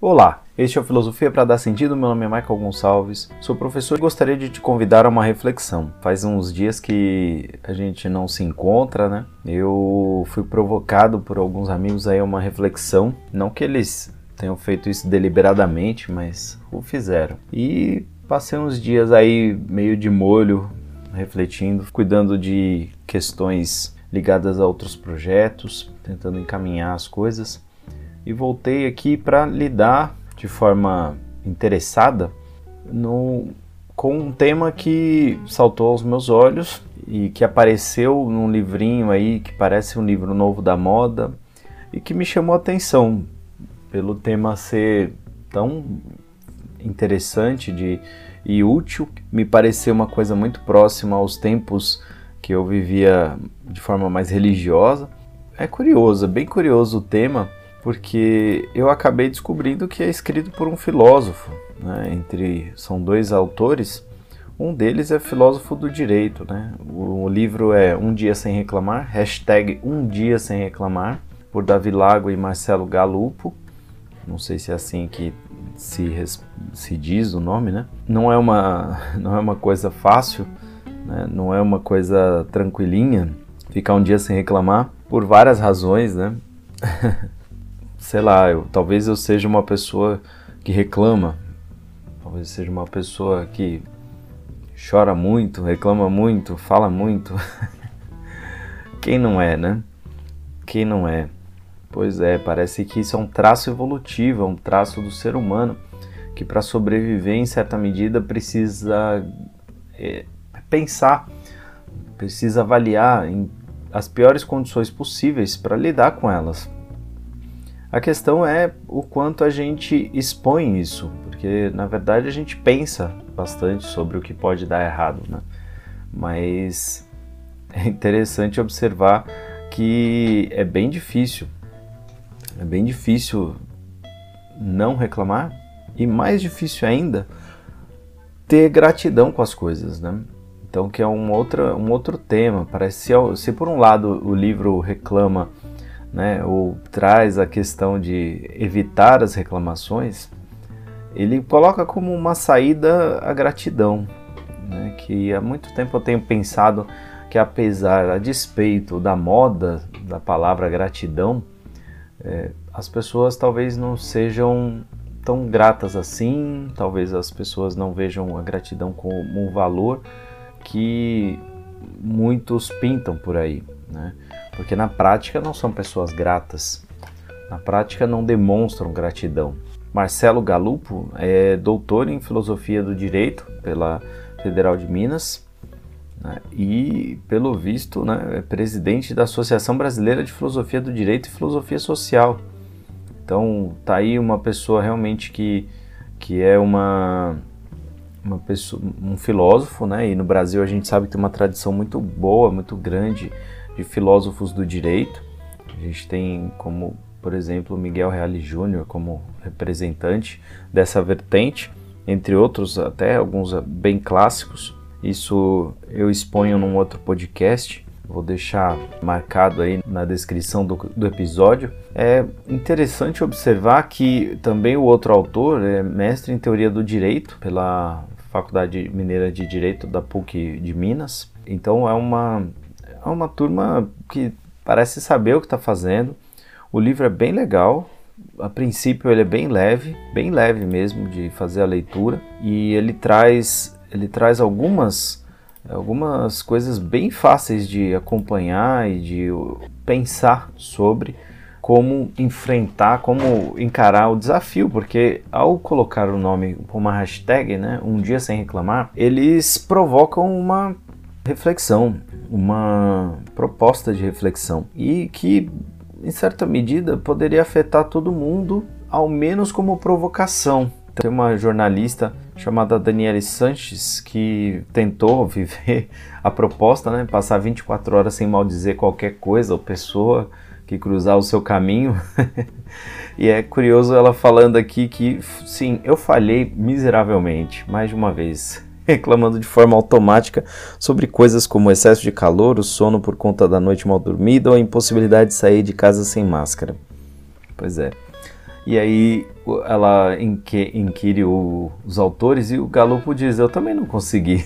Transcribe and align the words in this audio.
Olá, 0.00 0.42
este 0.58 0.76
é 0.76 0.80
o 0.80 0.84
Filosofia 0.84 1.30
para 1.30 1.44
Dar 1.44 1.58
Sentido. 1.58 1.94
Meu 1.94 2.08
nome 2.08 2.24
é 2.24 2.28
Michael 2.28 2.58
Gonçalves, 2.58 3.30
sou 3.40 3.54
professor 3.54 3.96
e 3.96 4.00
gostaria 4.00 4.36
de 4.36 4.48
te 4.48 4.60
convidar 4.60 5.06
a 5.06 5.08
uma 5.08 5.24
reflexão. 5.24 5.92
Faz 6.00 6.24
uns 6.24 6.52
dias 6.52 6.80
que 6.80 7.48
a 7.62 7.72
gente 7.72 8.08
não 8.08 8.26
se 8.26 8.42
encontra, 8.42 9.08
né? 9.08 9.24
Eu 9.46 10.24
fui 10.30 10.42
provocado 10.42 11.20
por 11.20 11.38
alguns 11.38 11.70
amigos 11.70 12.08
aí 12.08 12.20
uma 12.20 12.40
reflexão, 12.40 13.14
não 13.32 13.50
que 13.50 13.62
eles 13.62 14.12
tenham 14.34 14.56
feito 14.56 14.90
isso 14.90 15.08
deliberadamente, 15.08 16.10
mas 16.10 16.60
o 16.72 16.82
fizeram. 16.82 17.36
E 17.52 18.04
passei 18.26 18.58
uns 18.58 18.82
dias 18.82 19.12
aí 19.12 19.56
meio 19.68 19.96
de 19.96 20.10
molho, 20.10 20.68
refletindo, 21.12 21.86
cuidando 21.92 22.38
de 22.38 22.90
questões 23.06 23.94
ligadas 24.12 24.60
a 24.60 24.66
outros 24.66 24.96
projetos, 24.96 25.90
tentando 26.02 26.38
encaminhar 26.38 26.94
as 26.94 27.06
coisas. 27.06 27.62
E 28.24 28.32
voltei 28.32 28.86
aqui 28.86 29.16
para 29.16 29.46
lidar 29.46 30.16
de 30.36 30.48
forma 30.48 31.16
interessada 31.44 32.30
no, 32.84 33.48
com 33.94 34.18
um 34.18 34.32
tema 34.32 34.72
que 34.72 35.38
saltou 35.46 35.88
aos 35.88 36.02
meus 36.02 36.28
olhos 36.28 36.82
e 37.06 37.30
que 37.30 37.44
apareceu 37.44 38.28
num 38.30 38.50
livrinho 38.50 39.10
aí 39.10 39.40
que 39.40 39.52
parece 39.52 39.98
um 39.98 40.04
livro 40.04 40.34
novo 40.34 40.60
da 40.62 40.76
moda 40.76 41.32
e 41.92 42.00
que 42.00 42.14
me 42.14 42.24
chamou 42.24 42.54
a 42.54 42.58
atenção 42.58 43.24
pelo 43.90 44.14
tema 44.14 44.56
ser 44.56 45.12
tão 45.50 45.84
interessante 46.84 47.72
de, 47.72 48.00
e 48.44 48.62
útil, 48.64 49.08
me 49.30 49.44
pareceu 49.44 49.92
uma 49.92 50.06
coisa 50.06 50.34
muito 50.34 50.60
próxima 50.60 51.16
aos 51.16 51.36
tempos 51.36 52.02
que 52.40 52.54
eu 52.54 52.64
vivia 52.64 53.36
de 53.64 53.80
forma 53.80 54.08
mais 54.08 54.30
religiosa. 54.30 55.08
É 55.56 55.66
curioso, 55.66 56.24
é 56.24 56.28
bem 56.28 56.46
curioso 56.46 56.98
o 56.98 57.02
tema, 57.02 57.48
porque 57.82 58.68
eu 58.74 58.88
acabei 58.88 59.28
descobrindo 59.28 59.86
que 59.86 60.02
é 60.02 60.08
escrito 60.08 60.50
por 60.50 60.66
um 60.66 60.76
filósofo, 60.76 61.50
né? 61.78 62.10
entre 62.12 62.72
são 62.76 63.00
dois 63.00 63.32
autores. 63.32 64.04
Um 64.58 64.74
deles 64.74 65.10
é 65.10 65.18
filósofo 65.18 65.74
do 65.74 65.90
direito, 65.90 66.44
né? 66.46 66.74
O, 66.86 67.26
livro 67.30 67.72
é 67.72 67.96
Um 67.96 68.12
Dia 68.12 68.34
Sem 68.34 68.56
Reclamar, 68.56 69.08
hashtag 69.10 69.80
Um 69.82 70.06
Dia 70.06 70.38
Sem 70.38 70.60
Reclamar, 70.60 71.18
por 71.50 71.64
Davi 71.64 71.90
Lago 71.90 72.30
e 72.30 72.36
Marcelo 72.36 72.84
Galupo. 72.84 73.54
Não 74.28 74.38
sei 74.38 74.58
se 74.58 74.70
é 74.70 74.74
assim 74.74 75.08
que 75.08 75.32
se, 75.80 76.14
se 76.74 76.94
diz 76.94 77.32
o 77.32 77.40
nome, 77.40 77.72
né? 77.72 77.86
Não 78.06 78.30
é 78.30 78.36
uma, 78.36 79.00
não 79.18 79.34
é 79.34 79.40
uma 79.40 79.56
coisa 79.56 79.90
fácil, 79.90 80.46
né? 81.06 81.26
não 81.32 81.54
é 81.54 81.60
uma 81.60 81.80
coisa 81.80 82.46
tranquilinha 82.52 83.34
ficar 83.70 83.94
um 83.94 84.02
dia 84.02 84.18
sem 84.18 84.36
reclamar, 84.36 84.90
por 85.08 85.24
várias 85.24 85.58
razões, 85.58 86.14
né? 86.14 86.34
sei 87.96 88.20
lá, 88.20 88.50
eu, 88.50 88.66
talvez 88.70 89.08
eu 89.08 89.16
seja 89.16 89.48
uma 89.48 89.62
pessoa 89.62 90.20
que 90.62 90.70
reclama, 90.70 91.36
talvez 92.22 92.48
eu 92.48 92.54
seja 92.54 92.70
uma 92.70 92.84
pessoa 92.84 93.46
que 93.46 93.82
chora 94.90 95.14
muito, 95.14 95.62
reclama 95.62 96.10
muito, 96.10 96.58
fala 96.58 96.90
muito. 96.90 97.34
Quem 99.00 99.18
não 99.18 99.40
é, 99.40 99.56
né? 99.56 99.82
Quem 100.66 100.84
não 100.84 101.08
é? 101.08 101.28
Pois 101.90 102.20
é, 102.20 102.38
parece 102.38 102.84
que 102.84 103.00
isso 103.00 103.16
é 103.16 103.18
um 103.18 103.26
traço 103.26 103.68
evolutivo, 103.68 104.42
é 104.42 104.46
um 104.46 104.56
traço 104.56 105.02
do 105.02 105.10
ser 105.10 105.34
humano 105.34 105.76
que 106.34 106.44
para 106.44 106.62
sobreviver 106.62 107.34
em 107.34 107.44
certa 107.44 107.76
medida 107.76 108.20
precisa 108.20 109.26
é, 109.98 110.24
pensar, 110.70 111.28
precisa 112.16 112.60
avaliar 112.60 113.24
as 113.92 114.06
piores 114.06 114.44
condições 114.44 114.88
possíveis 114.88 115.56
para 115.56 115.76
lidar 115.76 116.12
com 116.12 116.30
elas. 116.30 116.70
A 117.92 118.00
questão 118.00 118.46
é 118.46 118.72
o 118.86 119.02
quanto 119.02 119.42
a 119.42 119.50
gente 119.50 120.10
expõe 120.14 120.80
isso, 120.80 121.10
porque 121.24 121.70
na 121.74 121.86
verdade 121.86 122.28
a 122.28 122.30
gente 122.30 122.56
pensa 122.56 123.12
bastante 123.34 123.84
sobre 123.84 124.16
o 124.16 124.20
que 124.20 124.32
pode 124.32 124.64
dar 124.64 124.84
errado, 124.84 125.22
né? 125.28 125.40
Mas 126.12 127.08
é 127.72 127.88
interessante 127.88 128.60
observar 128.60 129.24
que 129.72 130.48
é 130.52 130.64
bem 130.64 130.88
difícil, 130.88 131.48
é 132.60 132.64
bem 132.64 132.84
difícil 132.84 133.56
não 134.60 134.94
reclamar 134.94 135.50
e 135.96 136.06
mais 136.06 136.42
difícil 136.42 136.86
ainda 136.86 137.26
ter 138.46 138.68
gratidão 138.68 139.32
com 139.32 139.40
as 139.40 139.54
coisas, 139.54 139.98
né? 139.98 140.20
Então 140.68 140.88
que 140.90 141.00
é 141.00 141.06
um 141.06 141.32
outro, 141.32 141.74
um 141.76 141.90
outro 141.90 142.18
tema. 142.18 142.66
Parece 142.70 142.98
se, 142.98 143.12
se 143.36 143.52
por 143.52 143.66
um 143.66 143.78
lado 143.78 144.20
o 144.22 144.34
livro 144.34 144.78
reclama 144.78 145.48
né, 146.12 146.44
ou 146.44 146.76
traz 146.90 147.38
a 147.38 147.46
questão 147.46 147.98
de 147.98 148.50
evitar 148.54 149.22
as 149.22 149.34
reclamações, 149.34 150.28
ele 151.14 151.40
coloca 151.40 151.86
como 151.86 152.12
uma 152.12 152.34
saída 152.34 153.20
a 153.20 153.32
gratidão, 153.32 154.06
né, 154.68 154.94
que 154.98 155.32
há 155.32 155.40
muito 155.40 155.72
tempo 155.74 155.96
eu 155.96 156.00
tenho 156.00 156.20
pensado 156.20 156.86
que 157.30 157.38
apesar, 157.38 158.10
a 158.10 158.18
despeito 158.18 158.98
da 158.98 159.14
moda 159.14 159.84
da 160.02 160.18
palavra 160.18 160.68
gratidão, 160.68 161.42
é, 162.22 162.50
as 162.72 162.88
pessoas 162.88 163.36
talvez 163.36 163.76
não 163.76 163.96
sejam 163.96 164.82
tão 165.24 165.46
gratas 165.46 165.96
assim, 165.96 166.68
talvez 166.74 167.14
as 167.14 167.30
pessoas 167.30 167.76
não 167.76 167.92
vejam 167.92 168.36
a 168.36 168.42
gratidão 168.42 168.92
como 168.92 169.14
um 169.14 169.52
valor 169.52 170.00
que 170.64 171.38
muitos 172.00 172.70
pintam 172.80 173.16
por 173.16 173.36
aí, 173.36 173.62
né? 173.90 174.14
porque 174.56 174.76
na 174.76 174.88
prática 174.88 175.40
não 175.40 175.54
são 175.54 175.72
pessoas 175.72 176.12
gratas, 176.12 176.84
na 177.50 177.58
prática 177.58 178.06
não 178.06 178.24
demonstram 178.24 178.92
gratidão. 178.92 179.54
Marcelo 179.92 180.40
Galupo 180.40 181.10
é 181.16 181.56
doutor 181.56 182.08
em 182.08 182.20
filosofia 182.20 182.82
do 182.82 182.94
direito 182.94 183.44
pela 183.62 184.00
Federal 184.42 184.76
de 184.76 184.86
Minas 184.86 185.49
e, 186.52 187.18
pelo 187.28 187.54
visto, 187.54 188.04
né, 188.04 188.38
é 188.38 188.42
presidente 188.42 189.14
da 189.14 189.22
Associação 189.22 189.76
Brasileira 189.76 190.22
de 190.22 190.30
Filosofia 190.30 190.80
do 190.80 190.92
Direito 190.92 191.26
e 191.26 191.30
Filosofia 191.30 191.78
Social. 191.78 192.38
Então, 193.24 193.74
tá 193.84 193.96
aí 193.96 194.18
uma 194.18 194.38
pessoa 194.38 194.82
realmente 194.82 195.30
que, 195.30 195.68
que 196.18 196.42
é 196.42 196.58
uma, 196.58 197.38
uma 198.24 198.38
pessoa, 198.38 198.82
um 199.00 199.16
filósofo, 199.16 199.86
né? 199.86 200.08
E 200.10 200.14
no 200.14 200.24
Brasil 200.24 200.62
a 200.62 200.66
gente 200.66 200.86
sabe 200.86 201.06
que 201.06 201.12
tem 201.12 201.18
uma 201.18 201.30
tradição 201.30 201.72
muito 201.72 201.98
boa, 202.00 202.50
muito 202.50 202.76
grande 202.76 203.32
de 203.76 203.84
filósofos 203.84 204.52
do 204.52 204.66
direito. 204.66 205.22
A 205.68 205.80
gente 205.80 206.06
tem 206.06 206.52
como, 206.58 206.96
por 207.22 207.32
exemplo, 207.32 207.78
Miguel 207.78 208.10
Reale 208.10 208.40
Júnior 208.40 208.84
como 208.84 209.22
representante 209.42 210.42
dessa 210.72 211.00
vertente, 211.00 211.70
entre 212.06 212.34
outros 212.34 212.78
até 212.78 213.16
alguns 213.16 213.54
bem 213.62 213.98
clássicos. 213.98 214.78
Isso 215.02 215.72
eu 215.88 216.10
exponho 216.10 216.58
num 216.58 216.76
outro 216.76 216.98
podcast, 216.98 217.84
vou 218.06 218.22
deixar 218.22 218.76
marcado 219.02 219.62
aí 219.62 219.80
na 219.86 220.04
descrição 220.04 220.66
do, 220.66 220.76
do, 220.96 221.06
episódio. 221.06 221.72
É 221.94 222.24
interessante 222.48 223.22
observar 223.22 223.88
que 223.88 224.38
também 224.42 224.76
o 224.76 224.82
outro 224.82 225.12
autor 225.12 225.62
é 225.62 225.82
mestre 225.82 226.32
em 226.32 226.38
teoria 226.38 226.68
do 226.68 226.82
direito 226.82 227.38
pela 227.40 228.04
Faculdade 228.30 228.90
Mineira 228.92 229.30
de 229.30 229.46
Direito 229.46 229.86
da 229.86 230.02
PUC 230.02 230.58
de 230.60 230.74
Minas. 230.74 231.30
Então 231.46 231.88
é 231.88 231.92
uma 231.92 232.46
é 233.04 233.08
uma 233.08 233.28
turma 233.28 233.88
que 234.10 234.32
parece 234.64 235.00
saber 235.00 235.34
o 235.34 235.40
que 235.40 235.46
está 235.46 235.58
fazendo. 235.58 236.14
O 236.70 236.78
livro 236.78 237.06
é 237.06 237.08
bem 237.08 237.32
legal. 237.32 237.88
A 238.38 238.50
princípio 238.50 239.10
ele 239.10 239.22
é 239.22 239.24
bem 239.24 239.48
leve, 239.48 239.96
bem 240.12 240.30
leve 240.30 240.66
mesmo 240.66 241.08
de 241.08 241.30
fazer 241.30 241.62
a 241.62 241.66
leitura 241.66 242.20
e 242.42 242.74
ele 242.74 242.92
traz 242.92 243.78
ele 243.92 244.08
traz 244.08 244.40
algumas 244.40 245.24
algumas 245.68 246.42
coisas 246.42 246.78
bem 246.78 247.10
fáceis 247.10 247.68
de 247.68 247.94
acompanhar 247.94 248.90
e 248.90 248.98
de 248.98 249.28
pensar 249.84 250.50
sobre 250.56 251.14
como 251.60 252.10
enfrentar, 252.18 253.02
como 253.02 253.54
encarar 253.58 254.08
o 254.08 254.16
desafio, 254.16 254.68
porque 254.68 255.22
ao 255.30 255.58
colocar 255.58 256.08
o 256.08 256.18
nome 256.18 256.54
com 256.66 256.78
uma 256.78 256.92
hashtag, 256.98 257.58
né, 257.58 257.78
um 257.84 257.98
dia 257.98 258.18
sem 258.18 258.38
reclamar, 258.38 258.90
eles 258.96 259.58
provocam 259.58 260.36
uma 260.36 260.74
reflexão, 261.24 261.96
uma 262.30 263.18
proposta 263.34 263.92
de 263.92 264.02
reflexão 264.02 264.66
e 264.74 265.08
que, 265.12 265.50
em 266.02 266.10
certa 266.10 266.46
medida, 266.46 266.96
poderia 266.96 267.42
afetar 267.42 267.84
todo 267.84 268.10
mundo, 268.10 268.64
ao 268.88 269.08
menos 269.08 269.52
como 269.52 269.76
provocação. 269.76 270.72
Tem 270.94 271.10
uma 271.10 271.36
jornalista 271.36 272.12
chamada 272.36 272.78
Daniele 272.78 273.22
Sanches 273.22 274.00
que 274.00 274.62
tentou 274.72 275.26
viver 275.28 275.88
a 276.22 276.30
proposta, 276.30 276.90
né, 276.90 277.06
passar 277.10 277.38
24 277.38 277.96
horas 277.96 278.14
sem 278.14 278.26
maldizer 278.26 278.76
qualquer 278.76 279.16
coisa 279.18 279.52
ou 279.52 279.58
pessoa 279.58 280.30
que 280.66 280.78
cruzar 280.78 281.16
o 281.18 281.22
seu 281.22 281.42
caminho. 281.42 282.00
e 283.18 283.28
é 283.28 283.42
curioso 283.42 283.94
ela 283.94 284.12
falando 284.12 284.56
aqui 284.56 284.88
que 284.88 285.20
sim, 285.44 285.80
eu 285.82 285.96
falhei 285.96 286.52
miseravelmente, 286.56 287.64
mais 287.68 287.90
de 287.90 287.94
uma 287.96 288.12
vez. 288.12 288.64
reclamando 288.86 289.38
de 289.38 289.46
forma 289.46 289.76
automática 289.76 290.44
sobre 290.78 291.06
coisas 291.06 291.46
como 291.46 291.70
excesso 291.70 292.02
de 292.02 292.12
calor, 292.12 292.58
o 292.58 292.62
sono 292.62 293.00
por 293.00 293.16
conta 293.16 293.46
da 293.48 293.60
noite 293.60 293.86
mal 293.86 293.98
dormida 293.98 294.50
ou 294.50 294.56
a 294.56 294.60
impossibilidade 294.60 295.30
de 295.30 295.34
sair 295.34 295.62
de 295.62 295.72
casa 295.72 296.04
sem 296.04 296.24
máscara. 296.24 296.74
Pois 297.56 297.78
é. 297.78 297.90
E 298.70 298.78
aí 298.78 299.26
ela 299.66 300.16
inquire 300.20 301.24
os 301.24 301.98
autores 301.98 302.52
e 302.52 302.58
o 302.60 302.68
Galupo 302.68 303.12
diz: 303.12 303.36
Eu 303.40 303.48
também 303.48 303.74
não 303.74 303.84
consegui. 303.84 304.44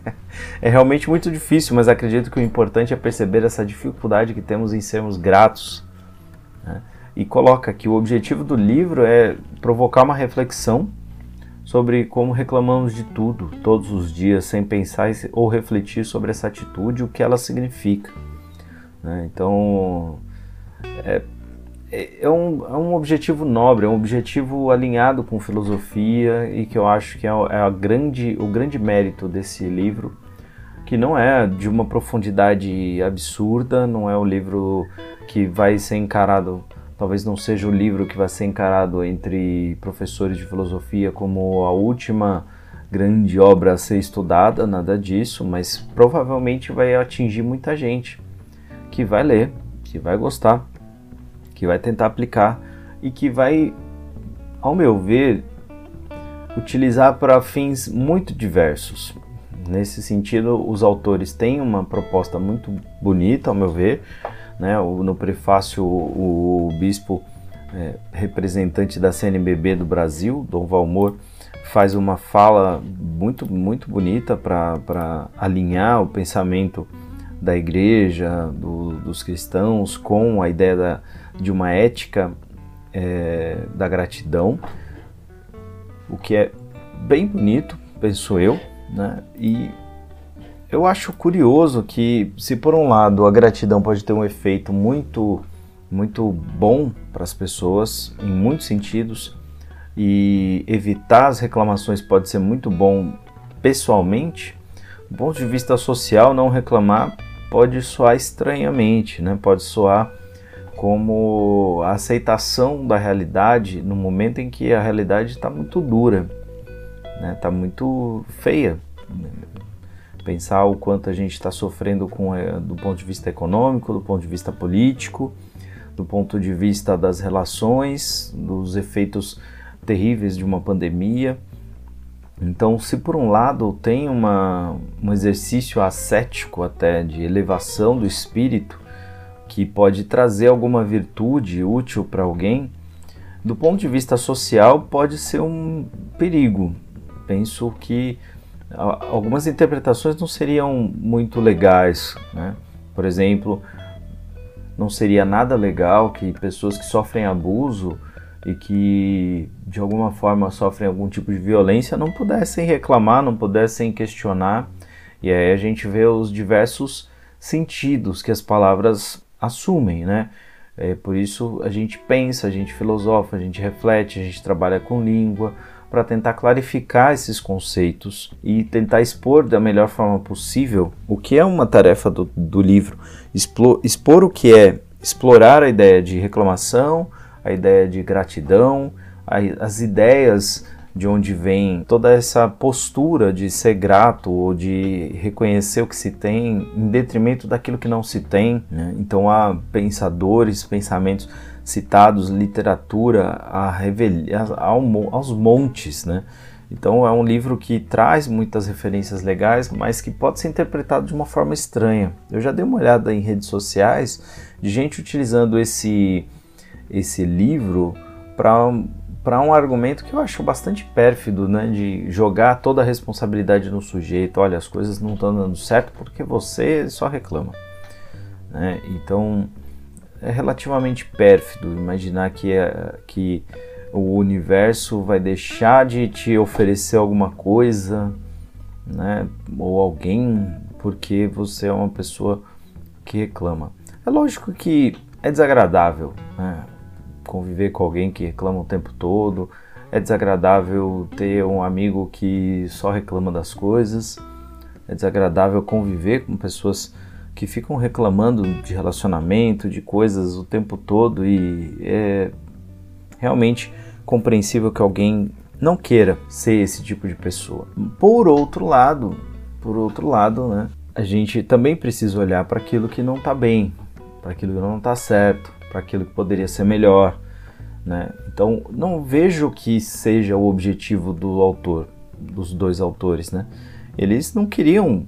é 0.62 0.70
realmente 0.70 1.10
muito 1.10 1.30
difícil, 1.30 1.76
mas 1.76 1.86
acredito 1.86 2.30
que 2.30 2.38
o 2.38 2.42
importante 2.42 2.94
é 2.94 2.96
perceber 2.96 3.44
essa 3.44 3.66
dificuldade 3.66 4.32
que 4.32 4.40
temos 4.40 4.72
em 4.72 4.80
sermos 4.80 5.18
gratos. 5.18 5.84
Né? 6.64 6.80
E 7.14 7.26
coloca 7.26 7.70
que 7.70 7.86
o 7.86 7.92
objetivo 7.92 8.42
do 8.42 8.56
livro 8.56 9.04
é 9.04 9.36
provocar 9.60 10.04
uma 10.04 10.14
reflexão 10.14 10.88
sobre 11.62 12.06
como 12.06 12.32
reclamamos 12.32 12.94
de 12.94 13.04
tudo, 13.04 13.50
todos 13.62 13.92
os 13.92 14.10
dias, 14.10 14.46
sem 14.46 14.64
pensar 14.64 15.10
ou 15.32 15.48
refletir 15.48 16.06
sobre 16.06 16.30
essa 16.30 16.46
atitude, 16.46 17.04
o 17.04 17.08
que 17.08 17.22
ela 17.22 17.36
significa. 17.36 18.10
Né? 19.02 19.28
Então, 19.30 20.18
é, 21.04 21.20
é, 21.90 22.18
é, 22.22 22.30
um, 22.30 22.64
é 22.66 22.76
um 22.76 22.94
objetivo 22.94 23.44
nobre, 23.44 23.86
é 23.86 23.88
um 23.88 23.94
objetivo 23.94 24.70
alinhado 24.70 25.22
com 25.22 25.38
filosofia 25.38 26.50
e 26.50 26.66
que 26.66 26.76
eu 26.76 26.86
acho 26.86 27.18
que 27.18 27.26
é, 27.26 27.30
é 27.30 27.56
a 27.56 27.70
grande, 27.70 28.36
o 28.40 28.46
grande 28.46 28.78
mérito 28.78 29.28
desse 29.28 29.64
livro, 29.64 30.16
que 30.84 30.96
não 30.96 31.18
é 31.18 31.46
de 31.46 31.68
uma 31.68 31.84
profundidade 31.84 33.02
absurda, 33.02 33.86
não 33.86 34.10
é 34.10 34.16
um 34.16 34.24
livro 34.24 34.86
que 35.28 35.46
vai 35.46 35.78
ser 35.78 35.96
encarado 35.96 36.64
talvez 36.98 37.24
não 37.24 37.36
seja 37.36 37.68
o 37.68 37.70
livro 37.70 38.06
que 38.06 38.16
vai 38.16 38.28
ser 38.28 38.46
encarado 38.46 39.04
entre 39.04 39.76
professores 39.80 40.36
de 40.36 40.46
filosofia 40.46 41.12
como 41.12 41.64
a 41.64 41.72
última 41.72 42.46
grande 42.90 43.38
obra 43.38 43.72
a 43.72 43.76
ser 43.76 43.98
estudada, 43.98 44.66
nada 44.66 44.98
disso, 44.98 45.44
mas 45.44 45.76
provavelmente 45.94 46.72
vai 46.72 46.94
atingir 46.94 47.42
muita 47.42 47.76
gente 47.76 48.20
que 48.90 49.04
vai 49.04 49.22
ler, 49.22 49.52
que 49.84 49.98
vai 49.98 50.16
gostar, 50.16 50.66
que 51.56 51.66
vai 51.66 51.78
tentar 51.78 52.06
aplicar 52.06 52.60
e 53.02 53.10
que 53.10 53.28
vai, 53.28 53.74
ao 54.60 54.74
meu 54.74 54.98
ver, 54.98 55.42
utilizar 56.56 57.18
para 57.18 57.40
fins 57.40 57.88
muito 57.88 58.34
diversos. 58.34 59.16
Nesse 59.66 60.02
sentido, 60.02 60.68
os 60.68 60.82
autores 60.82 61.32
têm 61.32 61.60
uma 61.60 61.82
proposta 61.82 62.38
muito 62.38 62.70
bonita, 63.02 63.50
ao 63.50 63.54
meu 63.54 63.70
ver, 63.70 64.02
né? 64.60 64.78
no 64.78 65.14
prefácio, 65.14 65.82
o, 65.82 66.68
bispo 66.78 67.22
é, 67.74 67.94
representante 68.12 69.00
da 69.00 69.10
CNBB 69.10 69.76
do 69.76 69.84
Brasil, 69.84 70.46
Dom 70.48 70.66
Valmor, 70.66 71.16
faz 71.64 71.94
uma 71.94 72.16
fala 72.16 72.80
muito, 73.00 73.50
muito 73.50 73.90
bonita 73.90 74.36
para 74.36 75.28
alinhar 75.36 76.02
o 76.02 76.06
pensamento 76.06 76.86
da 77.40 77.56
igreja, 77.56 78.50
do, 78.52 78.92
dos 78.92 79.22
cristãos, 79.22 79.96
com 79.96 80.42
a 80.42 80.48
ideia 80.48 80.76
da, 80.76 81.00
de 81.38 81.52
uma 81.52 81.70
ética 81.70 82.32
é, 82.92 83.58
da 83.74 83.88
gratidão, 83.88 84.58
o 86.08 86.16
que 86.16 86.34
é 86.34 86.52
bem 87.02 87.26
bonito, 87.26 87.78
penso 88.00 88.38
eu, 88.38 88.58
né? 88.90 89.22
e 89.38 89.70
eu 90.70 90.86
acho 90.86 91.12
curioso 91.12 91.82
que, 91.82 92.32
se 92.38 92.56
por 92.56 92.74
um 92.74 92.88
lado 92.88 93.26
a 93.26 93.30
gratidão 93.30 93.80
pode 93.82 94.04
ter 94.04 94.12
um 94.12 94.24
efeito 94.24 94.72
muito, 94.72 95.40
muito 95.90 96.32
bom 96.32 96.90
para 97.12 97.22
as 97.22 97.34
pessoas, 97.34 98.14
em 98.20 98.30
muitos 98.30 98.66
sentidos, 98.66 99.36
e 99.96 100.64
evitar 100.66 101.28
as 101.28 101.38
reclamações 101.38 102.02
pode 102.02 102.28
ser 102.28 102.38
muito 102.38 102.70
bom 102.70 103.14
pessoalmente, 103.62 104.56
do 105.10 105.16
ponto 105.16 105.38
de 105.38 105.46
vista 105.46 105.76
social, 105.76 106.34
não 106.34 106.48
reclamar 106.48 107.16
pode 107.56 107.80
soar 107.80 108.14
estranhamente, 108.14 109.22
né? 109.22 109.38
pode 109.40 109.62
soar 109.62 110.12
como 110.76 111.80
a 111.82 111.92
aceitação 111.92 112.86
da 112.86 112.98
realidade 112.98 113.80
no 113.80 113.96
momento 113.96 114.40
em 114.40 114.50
que 114.50 114.74
a 114.74 114.82
realidade 114.82 115.30
está 115.30 115.48
muito 115.48 115.80
dura, 115.80 116.28
está 117.02 117.20
né? 117.22 117.38
Tá 117.40 117.50
muito 117.50 118.26
feia 118.28 118.78
pensar 120.22 120.66
o 120.66 120.76
quanto 120.76 121.08
a 121.08 121.14
gente 121.14 121.32
está 121.32 121.50
sofrendo 121.50 122.06
com, 122.06 122.34
é, 122.34 122.60
do 122.60 122.76
ponto 122.76 122.98
de 122.98 123.06
vista 123.06 123.30
econômico, 123.30 123.90
do 123.90 124.02
ponto 124.02 124.20
de 124.20 124.28
vista 124.28 124.52
político, 124.52 125.32
do 125.96 126.04
ponto 126.04 126.38
de 126.38 126.52
vista 126.52 126.94
das 126.94 127.20
relações, 127.20 128.34
dos 128.36 128.76
efeitos 128.76 129.40
terríveis 129.86 130.36
de 130.36 130.44
uma 130.44 130.60
pandemia. 130.60 131.38
Então, 132.40 132.78
se 132.78 132.98
por 132.98 133.16
um 133.16 133.30
lado 133.30 133.78
tem 133.80 134.08
uma, 134.08 134.76
um 135.02 135.12
exercício 135.12 135.80
ascético 135.80 136.62
até 136.62 137.02
de 137.02 137.22
elevação 137.22 137.98
do 137.98 138.06
espírito, 138.06 138.78
que 139.48 139.64
pode 139.64 140.04
trazer 140.04 140.48
alguma 140.48 140.84
virtude 140.84 141.64
útil 141.64 142.04
para 142.04 142.22
alguém, 142.22 142.70
do 143.44 143.56
ponto 143.56 143.78
de 143.78 143.88
vista 143.88 144.16
social 144.16 144.82
pode 144.82 145.16
ser 145.16 145.40
um 145.40 145.86
perigo. 146.18 146.74
Penso 147.26 147.72
que 147.80 148.18
algumas 148.70 149.46
interpretações 149.46 150.16
não 150.16 150.26
seriam 150.26 150.74
muito 150.94 151.40
legais, 151.40 152.16
né? 152.34 152.54
Por 152.94 153.04
exemplo, 153.04 153.62
não 154.76 154.90
seria 154.90 155.24
nada 155.24 155.54
legal 155.54 156.10
que 156.10 156.32
pessoas 156.32 156.76
que 156.76 156.84
sofrem 156.84 157.24
abuso 157.24 157.98
e 158.46 158.54
que 158.54 159.48
de 159.66 159.80
alguma 159.80 160.12
forma 160.12 160.52
sofrem 160.52 160.86
algum 160.86 161.08
tipo 161.08 161.32
de 161.32 161.38
violência 161.38 161.96
não 161.96 162.12
pudessem 162.12 162.64
reclamar, 162.64 163.20
não 163.20 163.36
pudessem 163.36 163.92
questionar. 163.92 164.70
E 165.20 165.30
aí 165.30 165.52
a 165.52 165.56
gente 165.56 165.88
vê 165.88 166.06
os 166.06 166.32
diversos 166.32 167.10
sentidos 167.40 168.22
que 168.22 168.30
as 168.30 168.40
palavras 168.40 169.20
assumem, 169.40 170.06
né? 170.06 170.30
É, 170.76 170.94
por 170.94 171.16
isso 171.16 171.60
a 171.64 171.68
gente 171.70 171.98
pensa, 171.98 172.46
a 172.46 172.50
gente 172.50 172.72
filosofa, 172.72 173.34
a 173.36 173.38
gente 173.38 173.60
reflete, 173.60 174.20
a 174.20 174.22
gente 174.22 174.42
trabalha 174.42 174.78
com 174.78 175.02
língua, 175.02 175.52
para 175.90 176.04
tentar 176.04 176.34
clarificar 176.34 177.14
esses 177.14 177.40
conceitos 177.40 178.32
e 178.44 178.62
tentar 178.62 179.00
expor 179.00 179.48
da 179.48 179.58
melhor 179.58 179.88
forma 179.88 180.18
possível 180.18 180.92
o 181.08 181.16
que 181.16 181.38
é 181.38 181.44
uma 181.44 181.66
tarefa 181.66 182.10
do, 182.10 182.28
do 182.36 182.60
livro, 182.60 182.98
expor, 183.34 183.80
expor 183.82 184.22
o 184.22 184.30
que 184.30 184.54
é 184.54 184.80
explorar 185.00 185.62
a 185.62 185.68
ideia 185.68 186.02
de 186.02 186.18
reclamação, 186.18 187.08
a 187.46 187.52
ideia 187.52 187.86
de 187.86 188.02
gratidão, 188.02 188.92
as 189.60 189.80
ideias 189.80 190.66
de 190.94 191.06
onde 191.06 191.32
vem 191.32 191.84
toda 191.86 192.10
essa 192.10 192.48
postura 192.48 193.32
de 193.32 193.48
ser 193.50 193.74
grato 193.74 194.32
ou 194.32 194.52
de 194.52 195.12
reconhecer 195.14 195.80
o 195.80 195.86
que 195.86 195.94
se 195.94 196.10
tem 196.10 196.68
em 196.74 196.88
detrimento 196.88 197.46
daquilo 197.46 197.78
que 197.78 197.86
não 197.86 198.02
se 198.02 198.20
tem. 198.20 198.64
Né? 198.68 198.94
Então 198.98 199.30
há 199.30 199.56
pensadores, 199.70 200.64
pensamentos 200.64 201.28
citados, 201.62 202.30
literatura 202.30 203.28
a 203.28 203.70
revelia, 203.70 204.40
aos 204.40 205.30
montes, 205.30 206.04
né? 206.04 206.24
Então 206.68 207.06
é 207.06 207.12
um 207.12 207.22
livro 207.22 207.56
que 207.56 207.78
traz 207.78 208.26
muitas 208.26 208.66
referências 208.66 209.22
legais, 209.22 209.70
mas 209.70 210.00
que 210.00 210.10
pode 210.10 210.40
ser 210.40 210.48
interpretado 210.48 211.06
de 211.06 211.14
uma 211.14 211.26
forma 211.26 211.54
estranha. 211.54 212.12
Eu 212.30 212.40
já 212.40 212.50
dei 212.50 212.64
uma 212.64 212.78
olhada 212.78 213.14
em 213.14 213.20
redes 213.20 213.46
sociais 213.46 214.20
de 214.60 214.68
gente 214.68 215.00
utilizando 215.00 215.60
esse 215.60 216.26
esse 216.90 217.24
livro 217.24 217.94
para 218.36 219.40
um 219.40 219.52
argumento 219.52 220.04
que 220.04 220.12
eu 220.12 220.20
acho 220.20 220.42
bastante 220.42 220.84
pérfido, 220.84 221.48
né, 221.48 221.66
de 221.68 222.10
jogar 222.10 222.56
toda 222.56 222.82
a 222.82 222.84
responsabilidade 222.84 223.70
no 223.70 223.80
sujeito. 223.80 224.38
Olha, 224.38 224.58
as 224.58 224.68
coisas 224.68 225.00
não 225.00 225.14
estão 225.14 225.34
dando 225.34 225.56
certo 225.56 225.92
porque 225.96 226.22
você 226.22 226.88
só 226.88 227.08
reclama. 227.08 227.52
Né? 228.50 228.80
Então 228.88 229.48
é 230.22 230.30
relativamente 230.30 231.04
pérfido 231.04 231.72
imaginar 231.76 232.30
que, 232.30 232.52
é, 232.52 232.94
que 233.06 233.44
o 233.92 234.16
universo 234.16 235.02
vai 235.02 235.18
deixar 235.18 235.84
de 235.86 236.08
te 236.08 236.36
oferecer 236.38 236.96
alguma 236.96 237.30
coisa, 237.30 238.12
né, 238.86 239.26
ou 239.58 239.80
alguém, 239.80 240.54
porque 240.78 241.26
você 241.26 241.66
é 241.66 241.72
uma 241.72 241.88
pessoa 241.88 242.42
que 243.04 243.18
reclama. 243.18 243.72
É 244.04 244.10
lógico 244.10 244.52
que 244.52 244.96
é 245.22 245.30
desagradável 245.30 246.14
né, 246.38 246.64
conviver 247.26 247.70
com 247.70 247.84
alguém 247.84 248.10
que 248.10 248.24
reclama 248.24 248.60
o 248.60 248.64
tempo 248.64 248.92
todo, 248.92 249.50
é 249.90 250.00
desagradável 250.00 251.08
ter 251.16 251.44
um 251.44 251.62
amigo 251.62 252.08
que 252.12 252.66
só 252.68 252.90
reclama 252.90 253.30
das 253.30 253.54
coisas, 253.54 254.18
é 254.88 254.94
desagradável 254.94 255.62
conviver 255.62 256.24
com 256.24 256.36
pessoas 256.36 256.94
que 257.34 257.46
ficam 257.46 257.76
reclamando 257.76 258.42
de 258.62 258.74
relacionamento, 258.74 259.68
de 259.68 259.82
coisas 259.82 260.36
o 260.36 260.44
tempo 260.44 260.76
todo. 260.76 261.24
E 261.24 261.76
é 261.82 262.30
realmente 263.18 263.72
compreensível 264.04 264.72
que 264.72 264.80
alguém 264.80 265.30
não 265.60 265.76
queira 265.76 266.18
ser 266.28 266.54
esse 266.54 266.82
tipo 266.82 267.06
de 267.06 267.14
pessoa. 267.14 267.66
Por 267.98 268.26
outro 268.26 268.64
lado, 268.64 269.16
por 269.60 269.76
outro 269.76 270.08
lado, 270.08 270.48
né, 270.48 270.68
a 270.94 271.02
gente 271.02 271.42
também 271.42 271.76
precisa 271.76 272.18
olhar 272.18 272.44
para 272.44 272.58
aquilo 272.58 272.88
que 272.88 273.02
não 273.02 273.16
está 273.16 273.34
bem, 273.34 273.72
para 274.22 274.32
aquilo 274.32 274.54
que 274.54 274.60
não 274.60 274.78
está 274.78 274.94
certo, 274.96 275.52
para 275.70 275.80
aquilo 275.80 276.04
que 276.04 276.12
poderia 276.12 276.48
ser 276.48 276.64
melhor, 276.64 277.18
né? 277.84 278.10
Então, 278.28 278.62
não 278.70 279.02
vejo 279.02 279.50
que 279.50 279.80
seja 279.80 280.36
o 280.36 280.48
objetivo 280.48 281.12
do 281.12 281.40
autor, 281.40 281.88
dos 282.18 282.52
dois 282.52 282.80
autores, 282.80 283.30
né? 283.30 283.46
Eles 283.96 284.34
não 284.34 284.46
queriam 284.46 285.06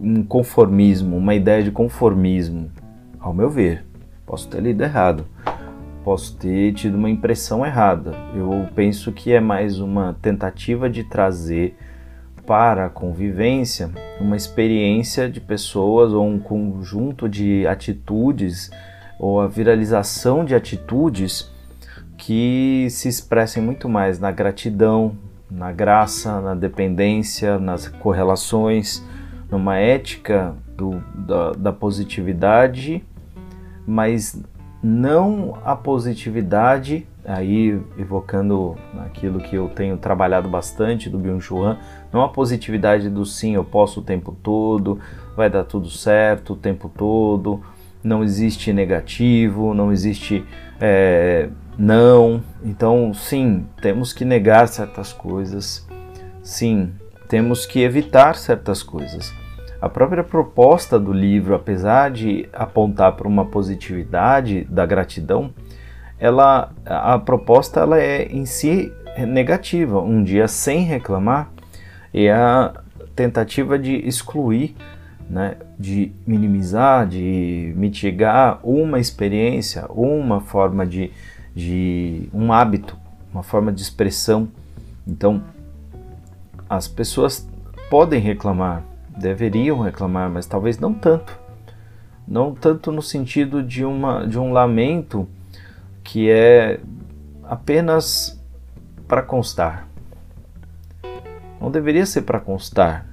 um 0.00 0.22
conformismo, 0.22 1.16
uma 1.16 1.34
ideia 1.34 1.62
de 1.62 1.70
conformismo, 1.70 2.70
ao 3.18 3.34
meu 3.34 3.50
ver. 3.50 3.84
Posso 4.24 4.48
ter 4.48 4.60
lido 4.60 4.82
errado, 4.82 5.26
posso 6.04 6.36
ter 6.36 6.72
tido 6.72 6.96
uma 6.96 7.10
impressão 7.10 7.64
errada. 7.64 8.14
Eu 8.34 8.68
penso 8.74 9.10
que 9.10 9.32
é 9.32 9.40
mais 9.40 9.80
uma 9.80 10.16
tentativa 10.20 10.88
de 10.88 11.02
trazer 11.04 11.76
para 12.46 12.86
a 12.86 12.88
convivência 12.88 13.90
uma 14.20 14.34
experiência 14.36 15.28
de 15.28 15.40
pessoas 15.40 16.12
ou 16.12 16.26
um 16.26 16.38
conjunto 16.38 17.28
de 17.28 17.66
atitudes 17.66 18.70
ou 19.18 19.40
a 19.40 19.46
viralização 19.46 20.44
de 20.44 20.54
atitudes 20.54 21.50
que 22.16 22.88
se 22.90 23.08
expressem 23.08 23.62
muito 23.62 23.88
mais 23.88 24.18
na 24.18 24.30
gratidão, 24.30 25.16
na 25.50 25.72
graça, 25.72 26.40
na 26.40 26.54
dependência, 26.54 27.58
nas 27.58 27.88
correlações, 27.88 29.02
numa 29.50 29.78
ética 29.78 30.54
do, 30.76 31.02
da, 31.14 31.52
da 31.52 31.72
positividade, 31.72 33.02
mas 33.86 34.40
não 34.82 35.58
a 35.64 35.74
positividade, 35.74 37.06
aí 37.24 37.80
evocando 37.98 38.76
aquilo 39.00 39.40
que 39.40 39.56
eu 39.56 39.68
tenho 39.68 39.96
trabalhado 39.96 40.48
bastante 40.48 41.10
do 41.10 41.18
Byung-Chul 41.18 41.76
não 42.12 42.22
a 42.22 42.28
positividade 42.28 43.10
do 43.10 43.24
sim, 43.24 43.54
eu 43.54 43.64
posso 43.64 44.00
o 44.00 44.02
tempo 44.02 44.36
todo, 44.42 45.00
vai 45.36 45.50
dar 45.50 45.64
tudo 45.64 45.90
certo 45.90 46.52
o 46.52 46.56
tempo 46.56 46.88
todo, 46.88 47.60
não 48.02 48.22
existe 48.22 48.72
negativo, 48.72 49.74
não 49.74 49.92
existe 49.92 50.44
é, 50.80 51.48
não. 51.76 52.42
Então, 52.62 53.12
sim, 53.14 53.66
temos 53.80 54.12
que 54.12 54.24
negar 54.24 54.68
certas 54.68 55.12
coisas, 55.12 55.86
sim, 56.42 56.92
temos 57.28 57.66
que 57.66 57.80
evitar 57.80 58.34
certas 58.36 58.82
coisas. 58.82 59.32
A 59.80 59.88
própria 59.88 60.24
proposta 60.24 60.98
do 60.98 61.12
livro, 61.12 61.54
apesar 61.54 62.10
de 62.10 62.48
apontar 62.52 63.12
para 63.12 63.28
uma 63.28 63.44
positividade 63.44 64.64
da 64.64 64.84
gratidão, 64.84 65.52
ela, 66.18 66.72
a 66.84 67.16
proposta 67.18 67.80
ela 67.80 67.98
é 68.00 68.24
em 68.24 68.44
si 68.44 68.92
negativa. 69.16 70.00
Um 70.00 70.24
dia 70.24 70.48
sem 70.48 70.82
reclamar 70.82 71.50
é 72.12 72.32
a 72.32 72.74
tentativa 73.14 73.78
de 73.78 73.94
excluir, 74.06 74.74
né, 75.28 75.56
de 75.78 76.12
minimizar, 76.26 77.06
de 77.06 77.72
mitigar 77.76 78.60
uma 78.62 78.98
experiência, 78.98 79.86
uma 79.90 80.40
forma 80.40 80.86
de, 80.86 81.10
de 81.54 82.28
um 82.32 82.52
hábito, 82.52 82.96
uma 83.32 83.42
forma 83.42 83.70
de 83.70 83.82
expressão. 83.82 84.48
Então, 85.06 85.42
as 86.68 86.88
pessoas 86.88 87.46
podem 87.90 88.20
reclamar, 88.20 88.82
deveriam 89.16 89.80
reclamar, 89.80 90.30
mas 90.30 90.46
talvez 90.46 90.78
não 90.78 90.94
tanto. 90.94 91.38
Não 92.26 92.54
tanto 92.54 92.92
no 92.92 93.00
sentido 93.00 93.62
de, 93.62 93.84
uma, 93.84 94.26
de 94.26 94.38
um 94.38 94.52
lamento 94.52 95.26
que 96.04 96.30
é 96.30 96.80
apenas 97.44 98.38
para 99.06 99.22
constar. 99.22 99.88
Não 101.60 101.70
deveria 101.70 102.06
ser 102.06 102.22
para 102.22 102.38
constar, 102.38 103.07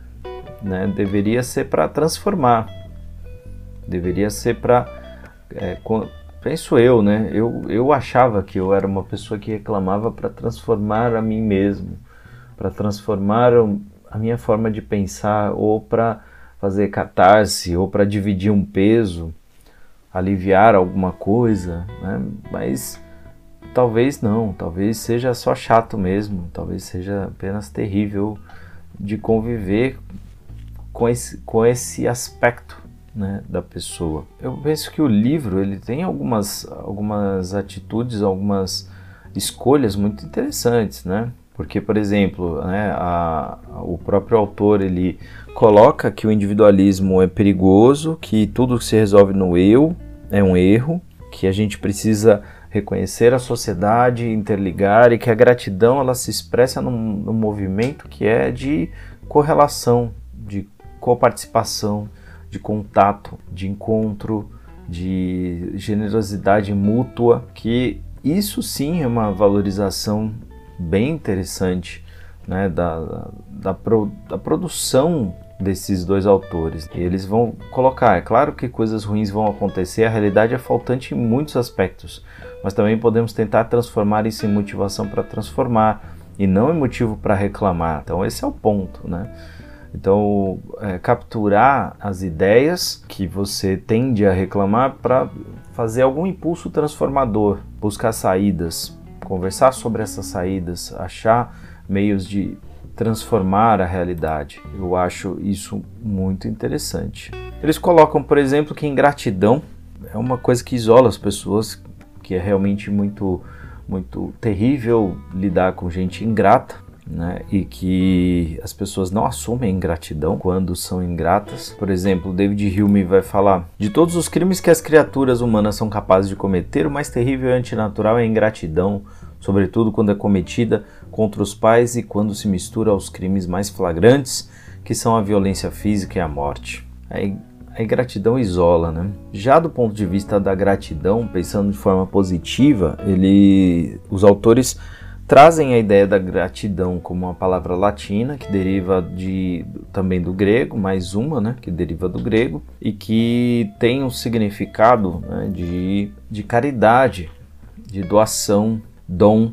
né? 0.61 0.87
deveria 0.87 1.43
ser 1.43 1.65
para 1.65 1.87
transformar, 1.87 2.67
deveria 3.87 4.29
ser 4.29 4.55
para. 4.55 4.85
É, 5.53 5.77
penso 6.41 6.77
eu, 6.77 7.01
né? 7.01 7.29
Eu, 7.31 7.63
eu 7.67 7.91
achava 7.91 8.43
que 8.43 8.59
eu 8.59 8.73
era 8.73 8.85
uma 8.85 9.03
pessoa 9.03 9.39
que 9.39 9.51
reclamava 9.51 10.11
para 10.11 10.29
transformar 10.29 11.15
a 11.15 11.21
mim 11.21 11.41
mesmo, 11.41 11.97
para 12.57 12.69
transformar 12.69 13.51
a 14.11 14.17
minha 14.17 14.37
forma 14.37 14.69
de 14.71 14.81
pensar 14.81 15.51
ou 15.53 15.81
para 15.81 16.21
fazer 16.59 16.87
catarse 16.87 17.75
ou 17.75 17.87
para 17.87 18.05
dividir 18.05 18.51
um 18.51 18.65
peso, 18.65 19.33
aliviar 20.13 20.73
alguma 20.73 21.11
coisa, 21.11 21.85
né? 22.01 22.21
mas 22.51 23.01
talvez 23.73 24.21
não, 24.21 24.53
talvez 24.53 24.97
seja 24.97 25.33
só 25.33 25.53
chato 25.53 25.97
mesmo, 25.97 26.49
talvez 26.53 26.83
seja 26.83 27.25
apenas 27.25 27.69
terrível 27.69 28.37
de 28.97 29.17
conviver 29.17 29.99
com 30.95 31.09
esse, 31.09 31.39
com 31.39 31.65
esse 31.65 32.07
aspecto 32.07 32.81
né, 33.13 33.43
da 33.49 33.61
pessoa. 33.61 34.23
Eu 34.39 34.53
penso 34.53 34.89
que 34.89 35.01
o 35.01 35.07
livro 35.07 35.61
ele 35.61 35.77
tem 35.77 36.03
algumas, 36.03 36.65
algumas 36.71 37.53
atitudes, 37.53 38.21
algumas 38.21 38.89
escolhas 39.35 39.97
muito 39.97 40.25
interessantes, 40.25 41.03
né? 41.03 41.33
Porque, 41.53 41.81
por 41.81 41.97
exemplo, 41.97 42.63
né, 42.63 42.93
a, 42.95 43.57
o 43.81 43.97
próprio 43.97 44.37
autor 44.37 44.81
ele 44.81 45.19
coloca 45.53 46.09
que 46.09 46.25
o 46.25 46.31
individualismo 46.31 47.21
é 47.21 47.27
perigoso, 47.27 48.17
que 48.21 48.47
tudo 48.47 48.79
que 48.79 48.85
se 48.85 48.95
resolve 48.95 49.33
no 49.33 49.57
eu 49.57 49.93
é 50.31 50.41
um 50.41 50.55
erro, 50.55 51.01
que 51.29 51.45
a 51.45 51.51
gente 51.51 51.77
precisa 51.77 52.41
reconhecer 52.69 53.33
a 53.33 53.39
sociedade, 53.39 54.29
interligar 54.29 55.11
e 55.11 55.17
que 55.17 55.29
a 55.29 55.35
gratidão 55.35 55.99
ela 55.99 56.15
se 56.15 56.31
expressa 56.31 56.81
num, 56.81 57.33
movimento 57.33 58.07
que 58.07 58.25
é 58.25 58.49
de 58.49 58.89
correlação, 59.27 60.13
de 60.33 60.69
coparticipação, 61.05 62.09
de 62.49 62.57
contato, 62.57 63.37
de 63.51 63.67
encontro, 63.67 64.49
de 64.89 65.71
generosidade 65.75 66.73
mútua, 66.73 67.45
que 67.53 68.01
isso 68.23 68.63
sim 68.63 69.03
é 69.03 69.07
uma 69.07 69.31
valorização 69.31 70.33
bem 70.79 71.11
interessante 71.11 72.03
né, 72.47 72.67
da, 72.67 73.29
da, 73.47 73.71
pro, 73.71 74.11
da 74.27 74.35
produção 74.35 75.35
desses 75.59 76.03
dois 76.03 76.25
autores. 76.25 76.89
Eles 76.95 77.23
vão 77.23 77.53
colocar, 77.69 78.17
é 78.17 78.21
claro 78.21 78.53
que 78.53 78.67
coisas 78.67 79.03
ruins 79.03 79.29
vão 79.29 79.45
acontecer, 79.45 80.05
a 80.05 80.09
realidade 80.09 80.55
é 80.55 80.57
faltante 80.57 81.13
em 81.13 81.17
muitos 81.17 81.55
aspectos, 81.55 82.25
mas 82.63 82.73
também 82.73 82.97
podemos 82.97 83.31
tentar 83.31 83.65
transformar 83.65 84.25
isso 84.25 84.43
em 84.43 84.49
motivação 84.49 85.07
para 85.07 85.21
transformar 85.21 86.15
e 86.39 86.47
não 86.47 86.73
em 86.73 86.77
motivo 86.79 87.15
para 87.15 87.35
reclamar. 87.35 88.01
Então 88.03 88.25
esse 88.25 88.43
é 88.43 88.47
o 88.47 88.51
ponto, 88.51 89.07
né? 89.07 89.31
Então, 89.95 90.59
é, 90.81 90.99
capturar 90.99 91.95
as 92.01 92.21
ideias 92.21 93.01
que 93.07 93.25
você 93.25 93.77
tende 93.77 94.25
a 94.25 94.31
reclamar 94.33 94.95
para 95.01 95.29
fazer 95.71 96.01
algum 96.01 96.27
impulso 96.27 96.69
transformador, 96.69 97.59
buscar 97.79 98.11
saídas, 98.11 98.97
conversar 99.23 99.71
sobre 99.71 100.03
essas 100.03 100.25
saídas, 100.25 100.93
achar 100.97 101.57
meios 101.87 102.27
de 102.27 102.57
transformar 102.93 103.79
a 103.79 103.85
realidade. 103.85 104.61
Eu 104.77 104.97
acho 104.97 105.37
isso 105.41 105.81
muito 106.03 106.45
interessante. 106.45 107.31
Eles 107.63 107.77
colocam, 107.77 108.21
por 108.21 108.37
exemplo, 108.37 108.75
que 108.75 108.85
ingratidão 108.85 109.61
é 110.13 110.17
uma 110.17 110.37
coisa 110.37 110.61
que 110.61 110.75
isola 110.75 111.07
as 111.07 111.17
pessoas, 111.17 111.81
que 112.21 112.35
é 112.35 112.39
realmente 112.39 112.91
muito 112.91 113.41
muito 113.87 114.33
terrível 114.41 115.15
lidar 115.31 115.73
com 115.73 115.89
gente 115.91 116.25
ingrata, 116.25 116.75
né? 117.07 117.41
E 117.51 117.63
que 117.63 118.59
as 118.63 118.73
pessoas 118.73 119.11
não 119.11 119.25
assumem 119.25 119.75
ingratidão 119.75 120.37
quando 120.37 120.75
são 120.75 121.03
ingratas. 121.03 121.75
Por 121.77 121.89
exemplo, 121.89 122.33
David 122.33 122.81
Hume 122.81 123.03
vai 123.03 123.21
falar: 123.21 123.69
de 123.77 123.89
todos 123.89 124.15
os 124.15 124.27
crimes 124.27 124.59
que 124.59 124.69
as 124.69 124.81
criaturas 124.81 125.41
humanas 125.41 125.75
são 125.75 125.89
capazes 125.89 126.29
de 126.29 126.35
cometer, 126.35 126.87
o 126.87 126.91
mais 126.91 127.09
terrível 127.09 127.49
e 127.49 127.53
antinatural 127.53 128.17
é 128.17 128.23
a 128.23 128.25
ingratidão, 128.25 129.03
sobretudo 129.39 129.91
quando 129.91 130.11
é 130.11 130.15
cometida 130.15 130.83
contra 131.11 131.41
os 131.41 131.53
pais 131.53 131.95
e 131.95 132.03
quando 132.03 132.33
se 132.33 132.47
mistura 132.47 132.91
aos 132.91 133.09
crimes 133.09 133.45
mais 133.45 133.69
flagrantes, 133.69 134.49
que 134.83 134.95
são 134.95 135.15
a 135.15 135.21
violência 135.21 135.71
física 135.71 136.17
e 136.17 136.21
a 136.21 136.27
morte. 136.27 136.85
A 137.09 137.83
ingratidão 137.83 138.39
isola, 138.39 138.91
né? 138.91 139.11
Já 139.31 139.59
do 139.59 139.69
ponto 139.69 139.93
de 139.93 140.05
vista 140.05 140.39
da 140.39 140.55
gratidão, 140.55 141.27
pensando 141.27 141.71
de 141.71 141.77
forma 141.77 142.07
positiva, 142.07 142.97
ele, 143.05 143.99
os 144.09 144.23
autores 144.23 144.79
trazem 145.27 145.73
a 145.73 145.79
ideia 145.79 146.05
da 146.05 146.17
gratidão 146.17 146.99
como 146.99 147.25
uma 147.25 147.33
palavra 147.33 147.75
latina 147.75 148.37
que 148.37 148.51
deriva 148.51 149.01
de 149.01 149.65
também 149.91 150.21
do 150.21 150.33
grego, 150.33 150.77
mais 150.77 151.15
uma, 151.15 151.41
né, 151.41 151.55
que 151.61 151.71
deriva 151.71 152.07
do 152.07 152.19
grego 152.19 152.61
e 152.79 152.91
que 152.91 153.71
tem 153.79 154.03
um 154.03 154.09
significado 154.09 155.23
né, 155.27 155.49
de, 155.51 156.11
de 156.29 156.43
caridade, 156.43 157.29
de 157.77 158.01
doação, 158.01 158.81
dom, 159.07 159.51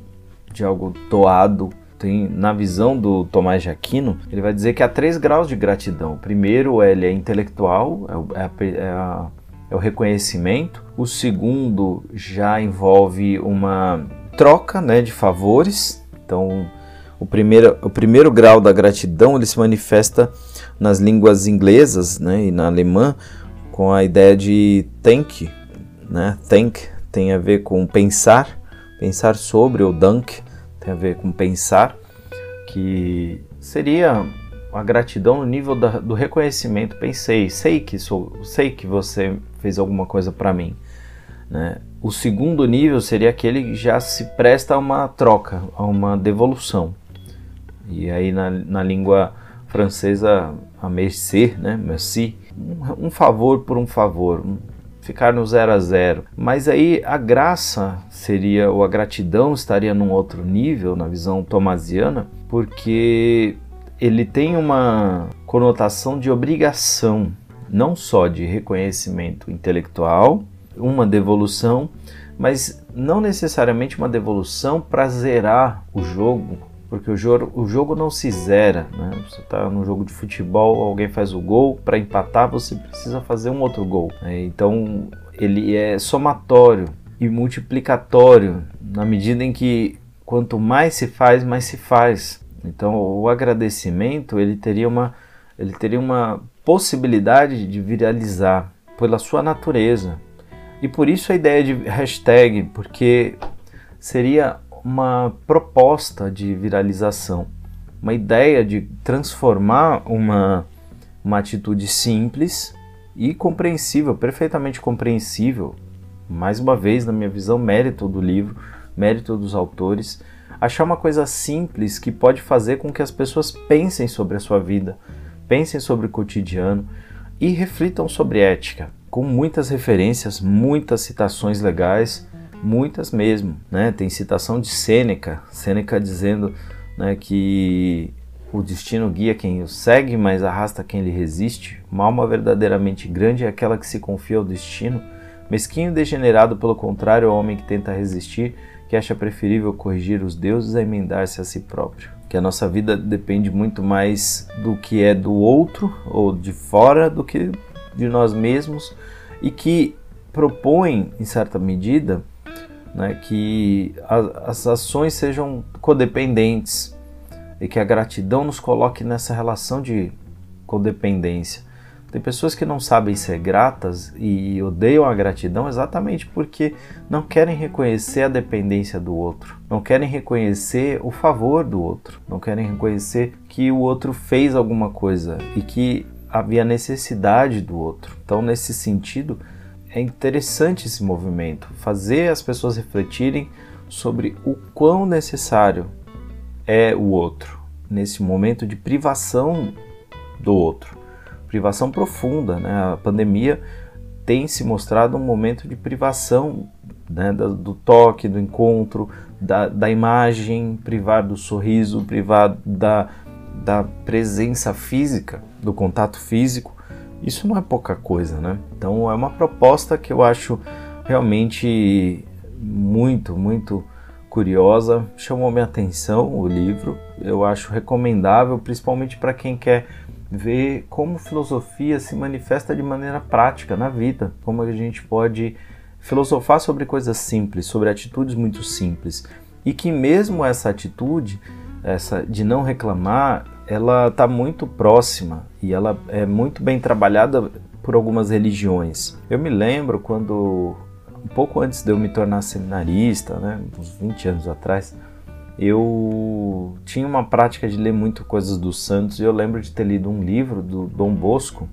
de 0.52 0.64
algo 0.64 0.92
doado, 1.08 1.70
tem, 1.98 2.28
na 2.28 2.52
visão 2.52 2.98
do 2.98 3.24
Tomás 3.24 3.62
de 3.62 3.70
Aquino, 3.70 4.18
ele 4.30 4.40
vai 4.40 4.52
dizer 4.52 4.74
que 4.74 4.82
há 4.82 4.88
três 4.88 5.16
graus 5.16 5.46
de 5.46 5.54
gratidão. 5.54 6.18
Primeiro, 6.18 6.82
ele 6.82 7.06
é 7.06 7.12
intelectual, 7.12 8.06
é, 8.34 8.40
é, 8.40 8.68
é, 8.70 8.88
a, 8.88 9.28
é 9.70 9.74
o 9.76 9.78
reconhecimento. 9.78 10.84
O 10.96 11.06
segundo 11.06 12.04
já 12.12 12.60
envolve 12.60 13.38
uma 13.38 14.04
troca 14.36 14.80
né, 14.80 15.02
de 15.02 15.12
favores. 15.12 16.02
Então, 16.24 16.70
o 17.18 17.26
primeiro, 17.26 17.78
o 17.82 17.90
primeiro 17.90 18.30
grau 18.30 18.60
da 18.60 18.72
gratidão 18.72 19.36
ele 19.36 19.46
se 19.46 19.58
manifesta 19.58 20.32
nas 20.78 20.98
línguas 20.98 21.46
inglesas 21.46 22.18
né, 22.18 22.46
e 22.46 22.50
na 22.50 22.66
alemã 22.66 23.14
com 23.70 23.92
a 23.92 24.04
ideia 24.04 24.36
de 24.36 24.86
thank. 25.02 25.50
Né? 26.08 26.36
Thank 26.48 26.88
tem 27.10 27.32
a 27.32 27.38
ver 27.38 27.62
com 27.62 27.86
pensar, 27.86 28.58
pensar 28.98 29.36
sobre, 29.36 29.82
ou 29.82 29.92
dank 29.92 30.42
tem 30.80 30.92
a 30.92 30.96
ver 30.96 31.16
com 31.16 31.30
pensar, 31.30 31.96
que 32.66 33.40
seria 33.60 34.26
a 34.72 34.82
gratidão 34.82 35.38
no 35.38 35.46
nível 35.46 35.76
da, 35.76 36.00
do 36.00 36.14
reconhecimento. 36.14 36.96
Pensei, 36.96 37.48
sei 37.50 37.80
que 37.80 37.98
sou, 37.98 38.32
sei 38.42 38.70
que 38.70 38.86
você 38.86 39.36
fez 39.60 39.78
alguma 39.78 40.06
coisa 40.06 40.32
para 40.32 40.52
mim. 40.52 40.74
Né? 41.52 41.76
O 42.00 42.10
segundo 42.10 42.64
nível 42.64 42.98
seria 42.98 43.28
aquele 43.28 43.62
que 43.62 43.74
já 43.74 44.00
se 44.00 44.24
presta 44.36 44.74
a 44.74 44.78
uma 44.78 45.06
troca, 45.06 45.62
a 45.76 45.84
uma 45.84 46.16
devolução. 46.16 46.94
E 47.90 48.10
aí 48.10 48.32
na, 48.32 48.48
na 48.48 48.82
língua 48.82 49.34
francesa, 49.66 50.54
a 50.80 50.88
merci, 50.88 51.54
né? 51.58 51.76
Merci, 51.76 52.36
um, 52.56 53.06
um 53.06 53.10
favor 53.10 53.60
por 53.60 53.76
um 53.76 53.86
favor, 53.86 54.40
um, 54.40 54.56
ficar 55.02 55.34
no 55.34 55.44
zero 55.44 55.72
a 55.72 55.78
zero. 55.78 56.24
Mas 56.34 56.68
aí 56.68 57.02
a 57.04 57.18
graça 57.18 57.98
seria, 58.08 58.70
ou 58.70 58.82
a 58.82 58.88
gratidão 58.88 59.52
estaria 59.52 59.92
num 59.92 60.10
outro 60.10 60.42
nível, 60.42 60.96
na 60.96 61.06
visão 61.06 61.42
tomasiana, 61.44 62.28
porque 62.48 63.56
ele 64.00 64.24
tem 64.24 64.56
uma 64.56 65.28
conotação 65.44 66.18
de 66.18 66.30
obrigação, 66.30 67.30
não 67.68 67.94
só 67.94 68.26
de 68.26 68.46
reconhecimento 68.46 69.50
intelectual, 69.50 70.44
uma 70.76 71.06
devolução, 71.06 71.88
mas 72.38 72.84
não 72.94 73.20
necessariamente 73.20 73.98
uma 73.98 74.08
devolução 74.08 74.80
para 74.80 75.08
zerar 75.08 75.84
o 75.92 76.02
jogo, 76.02 76.58
porque 76.88 77.10
o 77.10 77.16
jogo, 77.16 77.50
o 77.54 77.66
jogo 77.66 77.96
não 77.96 78.10
se 78.10 78.30
zera. 78.30 78.86
Né? 78.96 79.10
Você 79.28 79.40
está 79.40 79.70
no 79.70 79.84
jogo 79.84 80.04
de 80.04 80.12
futebol, 80.12 80.82
alguém 80.82 81.08
faz 81.08 81.32
o 81.32 81.40
gol, 81.40 81.76
para 81.82 81.96
empatar 81.96 82.50
você 82.50 82.74
precisa 82.74 83.20
fazer 83.20 83.50
um 83.50 83.60
outro 83.60 83.84
gol. 83.84 84.12
Né? 84.20 84.42
Então 84.44 85.08
ele 85.32 85.74
é 85.74 85.98
somatório 85.98 86.86
e 87.18 87.28
multiplicatório 87.28 88.64
na 88.80 89.04
medida 89.04 89.42
em 89.42 89.52
que 89.52 89.98
quanto 90.24 90.58
mais 90.58 90.94
se 90.94 91.06
faz, 91.06 91.44
mais 91.44 91.64
se 91.64 91.76
faz. 91.76 92.44
Então 92.64 92.94
o 92.94 93.28
agradecimento 93.28 94.38
ele 94.38 94.56
teria 94.56 94.88
uma, 94.88 95.14
ele 95.58 95.72
teria 95.72 95.98
uma 95.98 96.40
possibilidade 96.64 97.66
de 97.66 97.80
viralizar 97.80 98.72
pela 98.98 99.18
sua 99.18 99.42
natureza. 99.42 100.18
E 100.82 100.88
por 100.88 101.08
isso 101.08 101.30
a 101.30 101.36
ideia 101.36 101.62
de 101.62 101.74
hashtag, 101.88 102.64
porque 102.74 103.36
seria 104.00 104.56
uma 104.84 105.32
proposta 105.46 106.28
de 106.28 106.56
viralização, 106.56 107.46
uma 108.02 108.12
ideia 108.12 108.64
de 108.64 108.80
transformar 109.04 110.02
uma, 110.10 110.66
uma 111.24 111.38
atitude 111.38 111.86
simples 111.86 112.74
e 113.14 113.32
compreensível, 113.32 114.16
perfeitamente 114.16 114.80
compreensível, 114.80 115.76
mais 116.28 116.58
uma 116.58 116.76
vez, 116.76 117.06
na 117.06 117.12
minha 117.12 117.28
visão, 117.28 117.58
mérito 117.58 118.08
do 118.08 118.20
livro, 118.20 118.56
mérito 118.96 119.36
dos 119.36 119.54
autores, 119.54 120.20
achar 120.60 120.82
uma 120.82 120.96
coisa 120.96 121.26
simples 121.26 121.96
que 121.96 122.10
pode 122.10 122.42
fazer 122.42 122.78
com 122.78 122.92
que 122.92 123.02
as 123.02 123.10
pessoas 123.12 123.52
pensem 123.52 124.08
sobre 124.08 124.36
a 124.36 124.40
sua 124.40 124.58
vida, 124.58 124.98
pensem 125.46 125.78
sobre 125.78 126.06
o 126.06 126.10
cotidiano 126.10 126.88
e 127.40 127.50
reflitam 127.50 128.08
sobre 128.08 128.40
ética, 128.40 128.90
com 129.12 129.22
muitas 129.22 129.68
referências, 129.68 130.40
muitas 130.40 131.02
citações 131.02 131.60
legais, 131.60 132.26
muitas 132.62 133.10
mesmo, 133.10 133.56
né? 133.70 133.92
Tem 133.92 134.08
citação 134.08 134.58
de 134.58 134.68
Sêneca, 134.68 135.42
Sêneca 135.50 136.00
dizendo 136.00 136.54
né, 136.96 137.14
que 137.14 138.10
o 138.50 138.62
destino 138.62 139.10
guia 139.10 139.34
quem 139.34 139.62
o 139.62 139.68
segue, 139.68 140.16
mas 140.16 140.42
arrasta 140.42 140.82
quem 140.82 141.02
lhe 141.02 141.10
resiste. 141.10 141.78
Uma 141.92 142.04
alma 142.04 142.26
verdadeiramente 142.26 143.06
grande 143.06 143.44
é 143.44 143.48
aquela 143.48 143.76
que 143.76 143.86
se 143.86 144.00
confia 144.00 144.38
ao 144.38 144.44
destino. 144.44 145.02
Mesquinho 145.50 145.90
e 145.90 145.94
degenerado, 145.94 146.56
pelo 146.56 146.74
contrário, 146.74 147.26
é 147.26 147.28
o 147.28 147.34
homem 147.34 147.58
que 147.58 147.64
tenta 147.64 147.92
resistir 147.92 148.54
que 148.88 148.96
acha 148.96 149.14
preferível 149.14 149.74
corrigir 149.74 150.22
os 150.22 150.34
deuses 150.34 150.74
a 150.74 150.80
emendar-se 150.80 151.38
a 151.38 151.44
si 151.44 151.60
próprio. 151.60 152.08
Que 152.30 152.36
a 152.38 152.40
nossa 152.40 152.66
vida 152.66 152.96
depende 152.96 153.50
muito 153.50 153.82
mais 153.82 154.48
do 154.62 154.74
que 154.78 155.02
é 155.02 155.14
do 155.14 155.34
outro 155.34 155.94
ou 156.06 156.34
de 156.34 156.54
fora 156.54 157.10
do 157.10 157.22
que 157.22 157.52
de 157.94 158.08
nós 158.08 158.32
mesmos 158.32 158.94
e 159.40 159.50
que 159.50 159.96
propõe, 160.32 161.12
em 161.20 161.24
certa 161.24 161.58
medida, 161.58 162.22
né, 162.94 163.14
que 163.14 163.94
a, 164.04 164.50
as 164.50 164.66
ações 164.66 165.14
sejam 165.14 165.64
codependentes 165.80 166.96
e 167.60 167.68
que 167.68 167.78
a 167.78 167.84
gratidão 167.84 168.44
nos 168.44 168.58
coloque 168.58 169.04
nessa 169.04 169.34
relação 169.34 169.80
de 169.80 170.12
codependência. 170.66 171.62
Tem 172.10 172.20
pessoas 172.20 172.54
que 172.54 172.66
não 172.66 172.78
sabem 172.78 173.14
ser 173.14 173.38
gratas 173.38 174.12
e 174.18 174.62
odeiam 174.62 175.06
a 175.06 175.14
gratidão 175.14 175.66
exatamente 175.66 176.26
porque 176.26 176.74
não 177.08 177.22
querem 177.22 177.56
reconhecer 177.56 178.24
a 178.24 178.28
dependência 178.28 179.00
do 179.00 179.14
outro, 179.14 179.56
não 179.68 179.80
querem 179.80 180.06
reconhecer 180.06 181.00
o 181.02 181.10
favor 181.10 181.64
do 181.64 181.80
outro, 181.80 182.20
não 182.28 182.38
querem 182.38 182.66
reconhecer 182.66 183.32
que 183.48 183.72
o 183.72 183.78
outro 183.78 184.12
fez 184.12 184.54
alguma 184.54 184.90
coisa 184.90 185.38
e 185.56 185.62
que 185.62 186.04
havia 186.32 186.64
necessidade 186.64 187.60
do 187.60 187.76
outro. 187.76 188.16
Então, 188.24 188.40
nesse 188.40 188.72
sentido, 188.72 189.38
é 189.90 190.00
interessante 190.00 190.86
esse 190.86 191.04
movimento, 191.04 191.68
fazer 191.74 192.30
as 192.30 192.40
pessoas 192.40 192.76
refletirem 192.76 193.50
sobre 193.88 194.34
o 194.44 194.54
quão 194.72 195.04
necessário 195.04 195.90
é 196.66 196.94
o 196.94 197.10
outro 197.10 197.60
nesse 197.90 198.22
momento 198.22 198.66
de 198.66 198.74
privação 198.74 199.74
do 200.40 200.54
outro 200.54 201.02
privação 201.52 201.90
profunda. 201.90 202.58
Né? 202.58 202.72
A 202.72 202.96
pandemia 202.96 203.60
tem 204.24 204.48
se 204.48 204.64
mostrado 204.64 205.18
um 205.18 205.20
momento 205.20 205.68
de 205.68 205.76
privação 205.76 206.70
né? 207.08 207.30
do, 207.30 207.54
do, 207.54 207.74
toque, 207.74 208.26
do 208.26 208.40
encontro, 208.40 209.10
da, 209.38 209.68
da, 209.68 209.90
imagem, 209.90 210.78
privar 210.82 211.22
do 211.22 211.36
sorriso, 211.36 212.04
privar 212.04 212.56
da, 212.64 213.10
da 213.54 213.84
presença 213.84 214.74
física, 214.74 215.42
do 215.62 215.72
contato 215.72 216.18
físico. 216.18 216.74
Isso 217.22 217.46
não 217.46 217.56
é 217.56 217.60
pouca 217.60 217.94
coisa, 217.94 218.40
né? 218.40 218.58
Então 218.76 219.10
é 219.10 219.14
uma 219.14 219.30
proposta 219.30 219.96
que 219.96 220.12
eu 220.12 220.22
acho 220.22 220.58
realmente 221.04 222.24
muito, 222.58 223.36
muito 223.36 223.84
curiosa. 224.28 225.04
Chamou 225.16 225.50
minha 225.50 225.64
atenção 225.64 226.34
o 226.34 226.48
livro. 226.48 226.98
Eu 227.20 227.44
acho 227.44 227.72
recomendável, 227.72 228.58
principalmente 228.58 229.16
para 229.16 229.32
quem 229.32 229.56
quer 229.56 229.86
ver 230.30 230.86
como 230.88 231.18
filosofia 231.18 232.00
se 232.00 232.16
manifesta 232.16 232.74
de 232.74 232.82
maneira 232.82 233.20
prática 233.20 233.76
na 233.76 233.90
vida, 233.90 234.32
como 234.42 234.62
a 234.62 234.72
gente 234.72 235.02
pode 235.02 235.56
filosofar 236.00 236.58
sobre 236.58 236.86
coisas 236.86 237.18
simples, 237.18 237.66
sobre 237.66 237.90
atitudes 237.90 238.34
muito 238.34 238.62
simples, 238.62 239.24
e 239.64 239.72
que 239.74 239.92
mesmo 239.92 240.44
essa 240.44 240.70
atitude, 240.70 241.38
essa 241.82 242.24
de 242.24 242.44
não 242.44 242.62
reclamar, 242.62 243.44
ela 243.66 244.08
está 244.08 244.26
muito 244.26 244.66
próxima 244.66 245.46
e 245.62 245.72
ela 245.72 245.98
é 246.08 246.26
muito 246.26 246.62
bem 246.62 246.78
trabalhada 246.78 247.50
por 247.82 247.94
algumas 247.94 248.30
religiões. 248.30 249.18
Eu 249.28 249.38
me 249.38 249.50
lembro 249.50 249.98
quando 249.98 250.76
um 251.24 251.28
pouco 251.28 251.60
antes 251.60 251.82
de 251.82 251.90
eu 251.90 251.98
me 251.98 252.08
tornar 252.08 252.42
seminarista, 252.42 253.36
né, 253.36 253.60
uns 253.78 253.96
20 253.96 254.28
anos 254.28 254.48
atrás, 254.48 254.96
eu 255.58 256.76
tinha 256.84 257.06
uma 257.06 257.24
prática 257.24 257.68
de 257.68 257.76
ler 257.76 257.92
muito 257.92 258.24
coisas 258.24 258.56
dos 258.56 258.82
santos 258.82 259.20
e 259.20 259.24
eu 259.24 259.32
lembro 259.32 259.60
de 259.60 259.70
ter 259.70 259.84
lido 259.84 260.10
um 260.10 260.22
livro 260.22 260.62
do 260.62 260.86
Dom 260.86 261.14
Bosco 261.14 261.68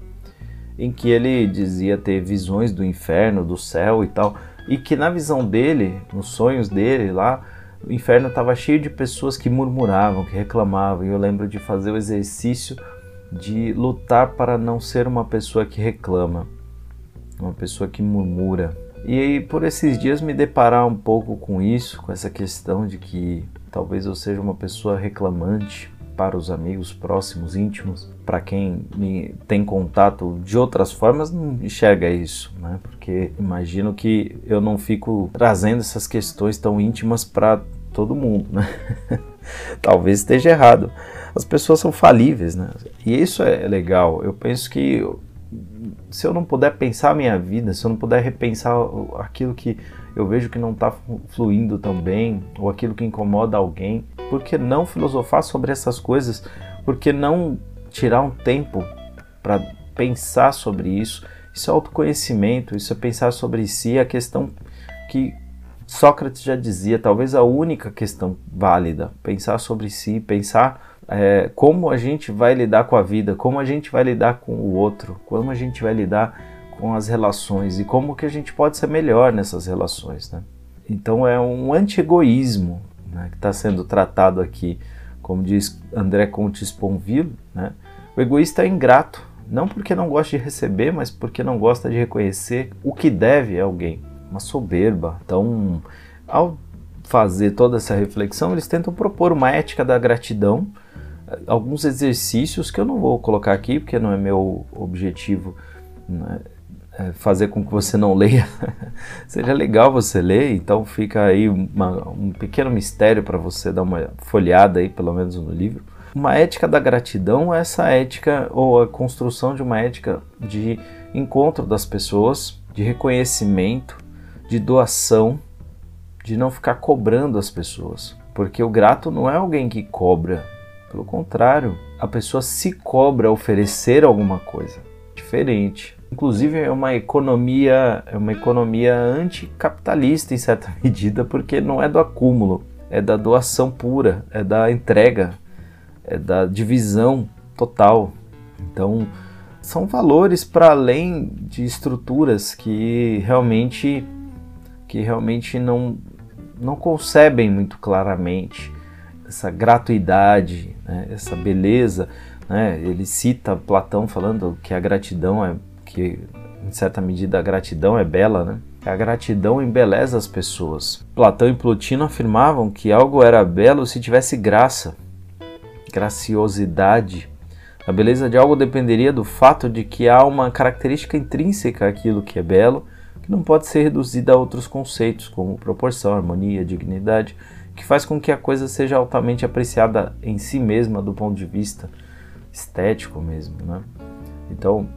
em 0.78 0.92
que 0.92 1.10
ele 1.10 1.46
dizia 1.46 1.98
ter 1.98 2.22
visões 2.22 2.72
do 2.72 2.84
inferno, 2.84 3.44
do 3.44 3.58
céu 3.58 4.04
e 4.04 4.08
tal, 4.08 4.36
e 4.68 4.78
que 4.78 4.96
na 4.96 5.10
visão 5.10 5.46
dele, 5.46 6.00
nos 6.14 6.30
sonhos 6.30 6.70
dele 6.70 7.12
lá, 7.12 7.44
o 7.86 7.92
inferno 7.92 8.30
estava 8.30 8.56
cheio 8.56 8.80
de 8.80 8.90
pessoas 8.90 9.38
que 9.38 9.50
murmuravam, 9.50 10.26
que 10.26 10.36
reclamavam. 10.36 11.06
E 11.06 11.10
eu 11.10 11.18
lembro 11.18 11.48
de 11.48 11.60
fazer 11.60 11.92
o 11.92 11.98
exercício 11.98 12.76
de 13.32 13.74
lutar 13.74 14.32
para 14.32 14.58
não 14.58 14.80
ser 14.80 15.08
uma 15.08 15.26
pessoa 15.26 15.66
que 15.66 15.82
reclama, 15.82 16.48
uma 17.40 17.54
pessoa 17.54 17.90
que 17.90 18.02
murmura. 18.02 18.76
E 19.06 19.42
por 19.42 19.64
esses 19.64 19.98
dias 19.98 20.22
me 20.22 20.34
deparar 20.34 20.86
um 20.86 20.96
pouco 20.96 21.38
com 21.38 21.62
isso, 21.62 22.02
com 22.02 22.12
essa 22.12 22.30
questão 22.30 22.86
de 22.86 22.98
que 22.98 23.48
Talvez 23.72 24.06
eu 24.06 24.16
seja 24.16 24.42
uma 24.42 24.56
pessoa 24.56 24.98
reclamante 24.98 25.92
para 26.20 26.36
os 26.36 26.52
amigos 26.52 26.92
próximos, 26.92 27.56
íntimos, 27.56 28.14
para 28.26 28.42
quem 28.42 28.86
tem 29.48 29.64
contato 29.64 30.38
de 30.44 30.58
outras 30.58 30.92
formas, 30.92 31.32
não 31.32 31.58
enxerga 31.62 32.10
isso, 32.10 32.54
né? 32.60 32.78
Porque 32.84 33.32
imagino 33.40 33.94
que 33.94 34.38
eu 34.46 34.60
não 34.60 34.78
fico 34.78 35.30
trazendo 35.32 35.80
essas 35.80 36.08
questões 36.08 36.58
tão 36.58 36.82
íntimas 36.82 37.24
para 37.24 37.62
todo 37.94 38.14
mundo, 38.14 38.50
né? 38.52 38.68
Talvez 39.82 40.20
esteja 40.20 40.50
errado. 40.50 40.92
As 41.34 41.46
pessoas 41.46 41.80
são 41.80 41.90
falíveis, 41.90 42.54
né? 42.54 42.70
E 43.06 43.16
isso 43.18 43.42
é 43.42 43.66
legal. 43.66 44.22
Eu 44.22 44.34
penso 44.34 44.70
que 44.70 45.02
se 46.12 46.28
eu 46.28 46.34
não 46.34 46.44
puder 46.44 46.78
pensar 46.78 47.12
a 47.12 47.16
minha 47.16 47.38
vida, 47.38 47.74
se 47.74 47.86
eu 47.86 47.90
não 47.90 47.98
puder 47.98 48.22
repensar 48.22 48.76
aquilo 49.18 49.54
que 49.54 49.78
eu 50.16 50.28
vejo 50.28 50.50
que 50.50 50.60
não 50.60 50.72
está 50.72 50.94
fluindo 51.30 51.78
tão 51.78 52.00
bem, 52.00 52.44
ou 52.58 52.70
aquilo 52.70 52.94
que 52.94 53.04
incomoda 53.04 53.58
alguém, 53.58 54.06
por 54.30 54.44
que 54.44 54.58
não 54.58 54.86
filosofar 54.86 55.42
sobre 55.44 55.72
essas 55.72 56.00
coisas? 56.00 56.44
Por 56.86 56.98
que 56.98 57.12
não 57.12 57.58
tirar 57.90 58.22
um 58.22 58.32
tempo 58.32 58.84
para 59.42 59.60
pensar 59.96 60.52
sobre 60.52 60.90
isso? 60.90 61.26
Isso 61.54 61.70
é 61.70 61.74
autoconhecimento, 61.74 62.76
isso 62.76 62.94
é 62.94 62.96
pensar 62.96 63.32
sobre 63.32 63.68
si, 63.68 63.98
a 63.98 64.06
questão 64.06 64.50
que 65.10 65.34
Sócrates 65.88 66.44
já 66.44 66.56
dizia, 66.56 67.00
talvez 67.00 67.34
a 67.34 67.42
única 67.42 67.90
questão 67.90 68.38
válida, 68.52 69.12
pensar 69.24 69.58
sobre 69.58 69.90
si, 69.90 70.20
pensar 70.20 70.99
é, 71.10 71.50
como 71.56 71.90
a 71.90 71.98
gente 71.98 72.32
vai 72.32 72.54
lidar 72.54 72.84
com 72.84 72.96
a 72.96 73.02
vida, 73.02 73.34
como 73.34 73.60
a 73.60 73.66
gente 73.66 73.92
vai 73.92 74.04
lidar 74.04 74.36
com 74.36 74.54
o 74.54 74.76
outro, 74.76 75.20
como 75.26 75.50
a 75.50 75.56
gente 75.56 75.82
vai 75.82 75.94
lidar 75.94 76.40
com 76.80 76.94
as 76.94 77.08
relações 77.08 77.80
e 77.80 77.84
como 77.84 78.16
que 78.16 78.26
a 78.26 78.30
gente 78.30 78.54
pode 78.54 78.78
ser 78.78 78.88
melhor 78.88 79.34
nessas 79.34 79.66
relações, 79.66 80.32
né? 80.32 80.44
Então 80.88 81.28
é 81.28 81.40
um 81.40 81.74
anti-egoísmo 81.74 82.82
né, 83.12 83.28
que 83.32 83.38
está 83.38 83.52
sendo 83.52 83.84
tratado 83.84 84.40
aqui, 84.40 84.80
como 85.22 85.44
diz 85.44 85.82
André 85.94 86.28
Comte 86.28 86.64
Sponville, 86.64 87.34
né? 87.54 87.72
O 88.16 88.22
egoísta 88.22 88.64
é 88.64 88.68
ingrato, 88.68 89.24
não 89.48 89.68
porque 89.68 89.96
não 89.96 90.10
gosta 90.10 90.38
de 90.38 90.44
receber, 90.44 90.92
mas 90.92 91.10
porque 91.10 91.44
não 91.44 91.58
gosta 91.58 91.90
de 91.90 91.96
reconhecer 91.96 92.70
o 92.84 92.94
que 92.94 93.10
deve 93.10 93.60
a 93.60 93.64
alguém. 93.64 94.02
Uma 94.30 94.40
soberba. 94.40 95.20
Então, 95.26 95.82
ao 96.28 96.58
fazer 97.04 97.52
toda 97.52 97.78
essa 97.78 97.96
reflexão, 97.96 98.52
eles 98.52 98.68
tentam 98.68 98.94
propor 98.94 99.32
uma 99.32 99.50
ética 99.50 99.84
da 99.84 99.98
gratidão, 99.98 100.68
alguns 101.48 101.86
exercícios 101.86 102.72
que 102.72 102.80
eu 102.80 102.86
não 102.86 103.00
vou 103.00 103.20
colocar 103.20 103.54
aqui, 103.54 103.80
porque 103.80 104.00
não 104.00 104.12
é 104.12 104.18
meu 104.18 104.66
objetivo 104.72 105.56
né, 106.08 106.40
é 107.00 107.14
fazer 107.14 107.48
com 107.48 107.64
que 107.64 107.72
você 107.72 107.96
não 107.96 108.14
leia. 108.16 108.48
Seria 109.28 109.54
legal 109.54 109.92
você 109.92 110.22
ler, 110.22 110.54
então 110.54 110.84
fica 110.84 111.24
aí 111.26 111.48
uma, 111.48 112.10
um 112.10 112.32
pequeno 112.32 112.70
mistério 112.70 113.24
para 113.24 113.38
você 113.38 113.72
dar 113.72 113.84
uma 113.84 114.10
folhada 114.18 114.80
aí, 114.80 114.90
pelo 114.90 115.14
menos 115.14 115.36
no 115.36 115.52
livro. 115.52 115.84
Uma 116.14 116.36
ética 116.36 116.68
da 116.68 116.80
gratidão 116.80 117.54
é 117.54 117.60
essa 117.60 117.88
ética 117.88 118.50
ou 118.52 118.82
a 118.82 118.88
construção 118.88 119.56
de 119.56 119.62
uma 119.62 119.80
ética 119.80 120.22
de 120.40 120.78
encontro 121.14 121.66
das 121.66 121.86
pessoas, 121.86 122.60
de 122.74 122.84
reconhecimento, 122.84 123.98
de 124.50 124.60
doação, 124.60 125.40
de 126.24 126.36
não 126.36 126.52
ficar 126.52 126.76
cobrando 126.76 127.38
as 127.38 127.50
pessoas. 127.50 128.18
Porque 128.34 128.62
o 128.62 128.70
grato 128.70 129.10
não 129.12 129.30
é 129.30 129.36
alguém 129.36 129.70
que 129.70 129.84
cobra, 129.84 130.46
pelo 130.92 131.06
contrário, 131.06 131.78
a 132.00 132.08
pessoa 132.08 132.42
se 132.42 132.74
cobra 132.74 133.32
oferecer 133.32 134.04
alguma 134.04 134.40
coisa 134.40 134.80
diferente. 135.16 135.98
Inclusive 136.12 136.58
é 136.58 136.72
uma 136.72 136.96
economia, 136.96 138.04
é 138.08 138.18
uma 138.18 138.32
economia 138.32 138.96
anticapitalista 138.96 140.34
em 140.34 140.38
certa 140.38 140.74
medida, 140.84 141.24
porque 141.24 141.62
não 141.62 141.82
é 141.82 141.88
do 141.88 142.00
acúmulo, 142.00 142.64
é 142.90 143.02
da 143.02 143.16
doação 143.16 143.70
pura, 143.70 144.26
é 144.32 144.44
da 144.44 144.72
entrega 144.72 145.34
é 146.10 146.18
da 146.18 146.46
divisão 146.46 147.30
total. 147.56 148.12
Então, 148.60 149.08
são 149.62 149.86
valores 149.86 150.44
para 150.44 150.72
além 150.72 151.32
de 151.36 151.64
estruturas 151.64 152.56
que 152.56 153.22
realmente 153.26 154.04
que 154.88 155.02
realmente 155.02 155.60
não 155.60 155.98
não 156.60 156.76
concebem 156.76 157.50
muito 157.50 157.78
claramente 157.78 158.74
essa 159.30 159.50
gratuidade, 159.50 160.76
né, 160.86 161.08
essa 161.12 161.36
beleza. 161.36 162.10
Né? 162.50 162.80
Ele 162.82 163.06
cita 163.06 163.56
Platão 163.56 164.08
falando 164.08 164.58
que 164.62 164.74
a 164.74 164.80
gratidão 164.80 165.46
é 165.46 165.56
que 165.86 166.20
em 166.68 166.72
certa 166.72 167.00
medida 167.00 167.40
a 167.40 167.42
gratidão 167.42 167.98
é 167.98 168.04
bela, 168.04 168.44
né? 168.44 168.58
A 168.86 168.96
gratidão 168.96 169.62
embeleza 169.62 170.18
as 170.18 170.28
pessoas. 170.28 171.06
Platão 171.16 171.48
e 171.48 171.54
Plotino 171.54 172.04
afirmavam 172.04 172.70
que 172.70 172.92
algo 172.92 173.24
era 173.24 173.44
belo 173.44 173.86
se 173.86 174.00
tivesse 174.00 174.36
graça 174.36 174.96
graciosidade. 175.90 177.30
A 177.86 177.92
beleza 177.92 178.30
de 178.30 178.38
algo 178.38 178.56
dependeria 178.56 179.12
do 179.12 179.24
fato 179.24 179.68
de 179.68 179.84
que 179.84 180.08
há 180.08 180.24
uma 180.24 180.52
característica 180.52 181.18
intrínseca 181.18 181.88
àquilo 181.88 182.22
que 182.22 182.38
é 182.38 182.44
belo, 182.44 182.86
que 183.22 183.32
não 183.32 183.42
pode 183.42 183.68
ser 183.68 183.84
reduzida 183.84 184.34
a 184.34 184.38
outros 184.38 184.68
conceitos, 184.68 185.28
como 185.28 185.58
proporção, 185.58 186.14
harmonia, 186.14 186.64
dignidade, 186.64 187.36
que 187.80 187.86
faz 187.86 188.04
com 188.04 188.20
que 188.20 188.30
a 188.30 188.36
coisa 188.36 188.68
seja 188.68 188.98
altamente 188.98 189.46
apreciada 189.46 190.14
em 190.22 190.38
si 190.38 190.60
mesma 190.60 191.02
do 191.02 191.14
ponto 191.14 191.38
de 191.38 191.46
vista 191.46 191.90
estético 192.52 193.22
mesmo, 193.22 193.56
né? 193.66 193.82
Então, 194.52 194.90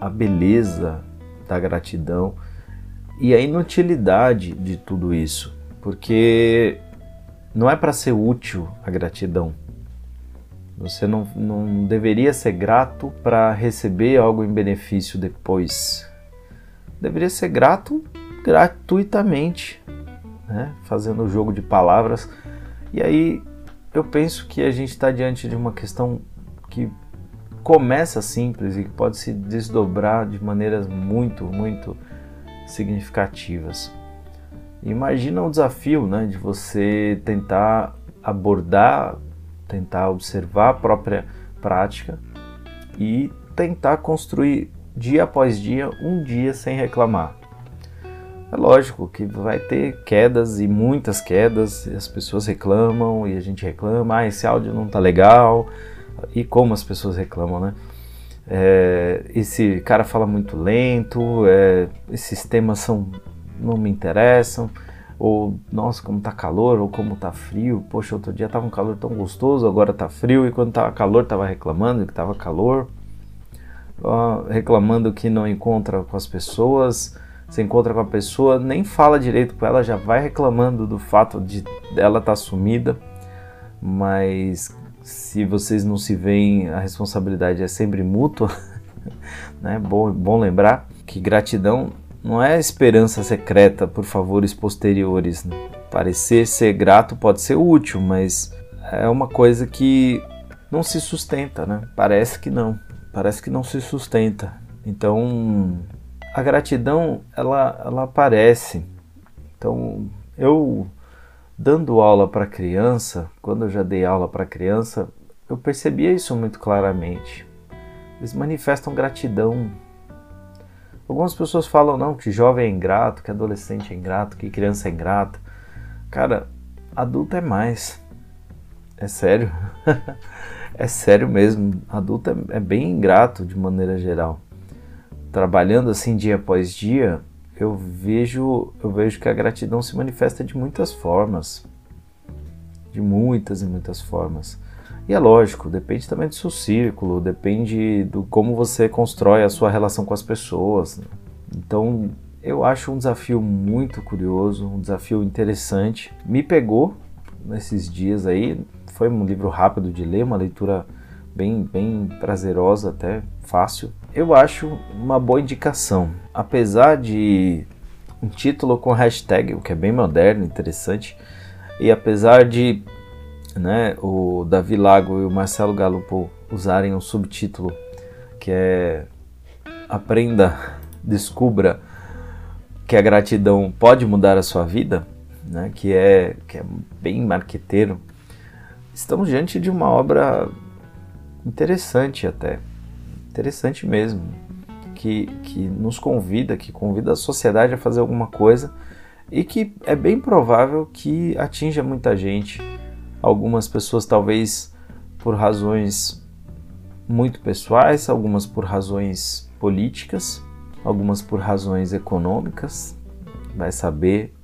a 0.00 0.08
beleza 0.08 1.04
da 1.46 1.60
gratidão 1.60 2.34
e 3.20 3.34
a 3.34 3.38
inutilidade 3.38 4.54
de 4.54 4.78
tudo 4.78 5.12
isso, 5.12 5.54
porque 5.82 6.78
não 7.54 7.68
é 7.68 7.76
para 7.76 7.92
ser 7.92 8.12
útil 8.12 8.66
a 8.82 8.90
gratidão. 8.90 9.52
Você 10.78 11.06
não, 11.06 11.28
não 11.36 11.84
deveria 11.84 12.32
ser 12.32 12.52
grato 12.52 13.12
para 13.22 13.52
receber 13.52 14.16
algo 14.16 14.42
em 14.42 14.50
benefício 14.50 15.18
depois. 15.18 16.10
Deveria 16.98 17.28
ser 17.28 17.48
grato 17.48 18.02
gratuitamente, 18.42 19.82
né? 20.52 20.74
fazendo 20.84 21.22
o 21.24 21.28
jogo 21.28 21.52
de 21.52 21.62
palavras. 21.62 22.28
E 22.92 23.02
aí 23.02 23.42
eu 23.92 24.04
penso 24.04 24.46
que 24.46 24.62
a 24.62 24.70
gente 24.70 24.90
está 24.90 25.10
diante 25.10 25.48
de 25.48 25.56
uma 25.56 25.72
questão 25.72 26.20
que 26.68 26.90
começa 27.62 28.20
simples 28.20 28.76
e 28.76 28.84
que 28.84 28.90
pode 28.90 29.16
se 29.16 29.32
desdobrar 29.32 30.28
de 30.28 30.42
maneiras 30.42 30.86
muito, 30.86 31.44
muito 31.44 31.96
significativas. 32.66 33.92
Imagina 34.82 35.42
o 35.42 35.50
desafio 35.50 36.06
né, 36.06 36.26
de 36.26 36.36
você 36.36 37.20
tentar 37.24 37.96
abordar, 38.22 39.16
tentar 39.68 40.10
observar 40.10 40.70
a 40.70 40.74
própria 40.74 41.24
prática 41.60 42.18
e 42.98 43.30
tentar 43.54 43.98
construir 43.98 44.70
dia 44.96 45.24
após 45.24 45.58
dia, 45.58 45.88
um 46.02 46.22
dia 46.24 46.52
sem 46.52 46.76
reclamar. 46.76 47.41
É 48.52 48.56
lógico 48.56 49.08
que 49.08 49.24
vai 49.24 49.58
ter 49.58 50.04
quedas 50.04 50.60
e 50.60 50.68
muitas 50.68 51.22
quedas, 51.22 51.86
e 51.86 51.94
as 51.94 52.06
pessoas 52.06 52.46
reclamam 52.46 53.26
e 53.26 53.34
a 53.34 53.40
gente 53.40 53.64
reclama, 53.64 54.18
ah, 54.18 54.26
esse 54.26 54.46
áudio 54.46 54.74
não 54.74 54.86
tá 54.86 54.98
legal, 54.98 55.68
e 56.34 56.44
como 56.44 56.74
as 56.74 56.84
pessoas 56.84 57.16
reclamam, 57.16 57.58
né? 57.58 57.74
É, 58.46 59.24
esse 59.34 59.80
cara 59.80 60.04
fala 60.04 60.26
muito 60.26 60.54
lento, 60.54 61.46
é, 61.46 61.88
esses 62.10 62.44
temas 62.44 62.80
são 62.80 63.10
não 63.58 63.78
me 63.78 63.88
interessam, 63.88 64.68
ou 65.18 65.58
nossa, 65.72 66.02
como 66.02 66.20
tá 66.20 66.30
calor, 66.30 66.78
ou 66.78 66.90
como 66.90 67.16
tá 67.16 67.32
frio, 67.32 67.82
poxa, 67.88 68.14
outro 68.14 68.34
dia 68.34 68.50
tava 68.50 68.66
um 68.66 68.70
calor 68.70 68.96
tão 68.96 69.08
gostoso, 69.10 69.66
agora 69.66 69.94
tá 69.94 70.10
frio, 70.10 70.46
e 70.46 70.50
quando 70.50 70.72
tava 70.72 70.92
calor 70.92 71.24
tava 71.24 71.46
reclamando 71.46 72.04
que 72.04 72.12
tava 72.12 72.34
calor, 72.34 72.86
uh, 74.02 74.46
reclamando 74.50 75.10
que 75.10 75.30
não 75.30 75.48
encontra 75.48 76.02
com 76.02 76.18
as 76.18 76.26
pessoas, 76.26 77.16
se 77.52 77.60
encontra 77.60 77.92
com 77.92 78.00
a 78.00 78.04
pessoa, 78.06 78.58
nem 78.58 78.82
fala 78.82 79.20
direito 79.20 79.54
com 79.54 79.66
ela, 79.66 79.84
já 79.84 79.94
vai 79.94 80.22
reclamando 80.22 80.86
do 80.86 80.98
fato 80.98 81.38
de 81.38 81.62
dela 81.94 82.18
estar 82.18 82.32
tá 82.32 82.36
sumida, 82.36 82.96
mas 83.78 84.74
se 85.02 85.44
vocês 85.44 85.84
não 85.84 85.98
se 85.98 86.16
veem, 86.16 86.70
a 86.70 86.80
responsabilidade 86.80 87.62
é 87.62 87.68
sempre 87.68 88.02
mútua, 88.02 88.50
né? 89.60 89.78
Bom, 89.78 90.10
bom 90.10 90.40
lembrar 90.40 90.88
que 91.04 91.20
gratidão 91.20 91.92
não 92.24 92.42
é 92.42 92.58
esperança 92.58 93.22
secreta 93.22 93.86
por 93.86 94.04
favores 94.04 94.54
posteriores. 94.54 95.44
Né? 95.44 95.54
Parecer 95.90 96.46
ser 96.46 96.72
grato 96.72 97.16
pode 97.16 97.42
ser 97.42 97.56
útil, 97.56 98.00
mas 98.00 98.50
é 98.90 99.06
uma 99.10 99.28
coisa 99.28 99.66
que 99.66 100.22
não 100.70 100.82
se 100.82 100.98
sustenta, 101.02 101.66
né? 101.66 101.82
Parece 101.94 102.38
que 102.38 102.48
não, 102.48 102.80
parece 103.12 103.42
que 103.42 103.50
não 103.50 103.62
se 103.62 103.78
sustenta. 103.82 104.54
Então, 104.86 105.78
a 106.34 106.42
gratidão 106.42 107.22
ela 107.36 107.82
ela 107.84 108.02
aparece. 108.04 108.84
Então, 109.56 110.08
eu 110.36 110.86
dando 111.56 112.00
aula 112.00 112.26
para 112.28 112.46
criança, 112.46 113.30
quando 113.40 113.66
eu 113.66 113.70
já 113.70 113.82
dei 113.82 114.04
aula 114.04 114.28
para 114.28 114.44
criança, 114.44 115.08
eu 115.48 115.56
percebia 115.56 116.12
isso 116.12 116.34
muito 116.34 116.58
claramente. 116.58 117.46
Eles 118.18 118.34
manifestam 118.34 118.94
gratidão 118.94 119.70
Algumas 121.12 121.34
pessoas 121.34 121.66
falam 121.66 121.98
não 121.98 122.14
que 122.14 122.30
jovem 122.30 122.64
é 122.64 122.68
ingrato, 122.70 123.22
que 123.22 123.30
adolescente 123.30 123.92
é 123.92 123.96
ingrato, 123.96 124.34
que 124.34 124.48
criança 124.48 124.88
é 124.88 124.92
ingrata. 124.92 125.38
Cara, 126.10 126.48
adulto 126.96 127.36
é 127.36 127.40
mais. 127.42 128.00
É 128.96 129.06
sério. 129.06 129.52
é 130.74 130.86
sério 130.86 131.28
mesmo. 131.28 131.82
Adulto 131.86 132.30
é, 132.30 132.56
é 132.56 132.60
bem 132.60 132.92
ingrato 132.92 133.44
de 133.44 133.58
maneira 133.58 133.98
geral. 133.98 134.40
Trabalhando 135.32 135.88
assim 135.88 136.14
dia 136.14 136.36
após 136.36 136.74
dia, 136.74 137.22
eu 137.56 137.74
vejo, 137.74 138.74
eu 138.84 138.90
vejo 138.90 139.18
que 139.18 139.28
a 139.28 139.32
gratidão 139.32 139.80
se 139.80 139.96
manifesta 139.96 140.44
de 140.44 140.54
muitas 140.54 140.92
formas. 140.92 141.64
De 142.92 143.00
muitas 143.00 143.62
e 143.62 143.66
muitas 143.66 143.98
formas. 143.98 144.60
E 145.08 145.14
é 145.14 145.18
lógico, 145.18 145.70
depende 145.70 146.06
também 146.06 146.28
do 146.28 146.34
seu 146.34 146.50
círculo, 146.50 147.18
depende 147.18 148.04
do 148.04 148.24
como 148.24 148.54
você 148.54 148.90
constrói 148.90 149.42
a 149.42 149.48
sua 149.48 149.70
relação 149.70 150.04
com 150.04 150.12
as 150.12 150.22
pessoas. 150.22 150.98
Né? 150.98 151.04
Então, 151.56 152.10
eu 152.42 152.62
acho 152.62 152.92
um 152.92 152.98
desafio 152.98 153.40
muito 153.40 154.02
curioso, 154.02 154.68
um 154.68 154.80
desafio 154.80 155.22
interessante. 155.22 156.12
Me 156.26 156.42
pegou 156.42 156.94
nesses 157.42 157.90
dias 157.90 158.26
aí. 158.26 158.60
Foi 158.92 159.08
um 159.08 159.24
livro 159.24 159.48
rápido 159.48 159.90
de 159.90 160.04
ler, 160.04 160.24
uma 160.24 160.36
leitura 160.36 160.86
bem, 161.34 161.62
bem 161.62 162.08
prazerosa, 162.20 162.90
até 162.90 163.22
fácil. 163.40 163.90
Eu 164.14 164.34
acho 164.34 164.78
uma 164.94 165.18
boa 165.18 165.40
indicação. 165.40 166.10
Apesar 166.34 166.98
de 166.98 167.66
um 168.22 168.28
título 168.28 168.76
com 168.76 168.92
hashtag, 168.92 169.54
o 169.54 169.60
que 169.60 169.72
é 169.72 169.74
bem 169.74 169.90
moderno, 169.90 170.44
interessante, 170.44 171.16
e 171.80 171.90
apesar 171.90 172.44
de 172.44 172.82
né, 173.56 173.96
o 174.02 174.44
Davi 174.44 174.76
Lago 174.76 175.18
e 175.18 175.24
o 175.24 175.30
Marcelo 175.30 175.72
Galupo 175.72 176.30
usarem 176.50 176.94
um 176.94 177.00
subtítulo 177.00 177.72
que 178.38 178.50
é 178.50 179.06
Aprenda, 179.88 180.58
descubra 181.02 181.80
que 182.86 182.96
a 182.96 183.00
gratidão 183.00 183.72
pode 183.78 184.04
mudar 184.04 184.36
a 184.36 184.42
sua 184.42 184.64
vida, 184.64 185.06
né, 185.42 185.72
que, 185.74 185.90
é, 185.90 186.36
que 186.46 186.58
é 186.58 186.64
bem 187.00 187.24
marqueteiro, 187.24 187.98
estamos 188.92 189.28
diante 189.28 189.58
de 189.58 189.70
uma 189.70 189.88
obra 189.88 190.50
interessante 191.46 192.26
até, 192.26 192.58
interessante 193.32 193.86
mesmo, 193.86 194.20
que, 194.94 195.24
que 195.42 195.60
nos 195.60 195.98
convida, 195.98 196.54
que 196.54 196.70
convida 196.70 197.12
a 197.12 197.16
sociedade 197.16 197.72
a 197.72 197.78
fazer 197.78 198.00
alguma 198.00 198.26
coisa 198.26 198.74
e 199.30 199.42
que 199.42 199.74
é 199.86 199.96
bem 199.96 200.20
provável 200.20 200.86
que 200.92 201.36
atinja 201.38 201.82
muita 201.82 202.14
gente. 202.14 202.60
Algumas 203.22 203.66
pessoas 203.66 204.04
talvez 204.04 204.74
por 205.18 205.34
razões 205.34 206.22
muito 207.08 207.40
pessoais, 207.40 208.10
algumas 208.10 208.44
por 208.44 208.64
razões 208.64 209.50
políticas, 209.58 210.42
algumas 210.84 211.22
por 211.22 211.40
razões 211.40 211.94
econômicas. 211.94 212.94
Vai 213.56 213.72
saber 213.72 214.34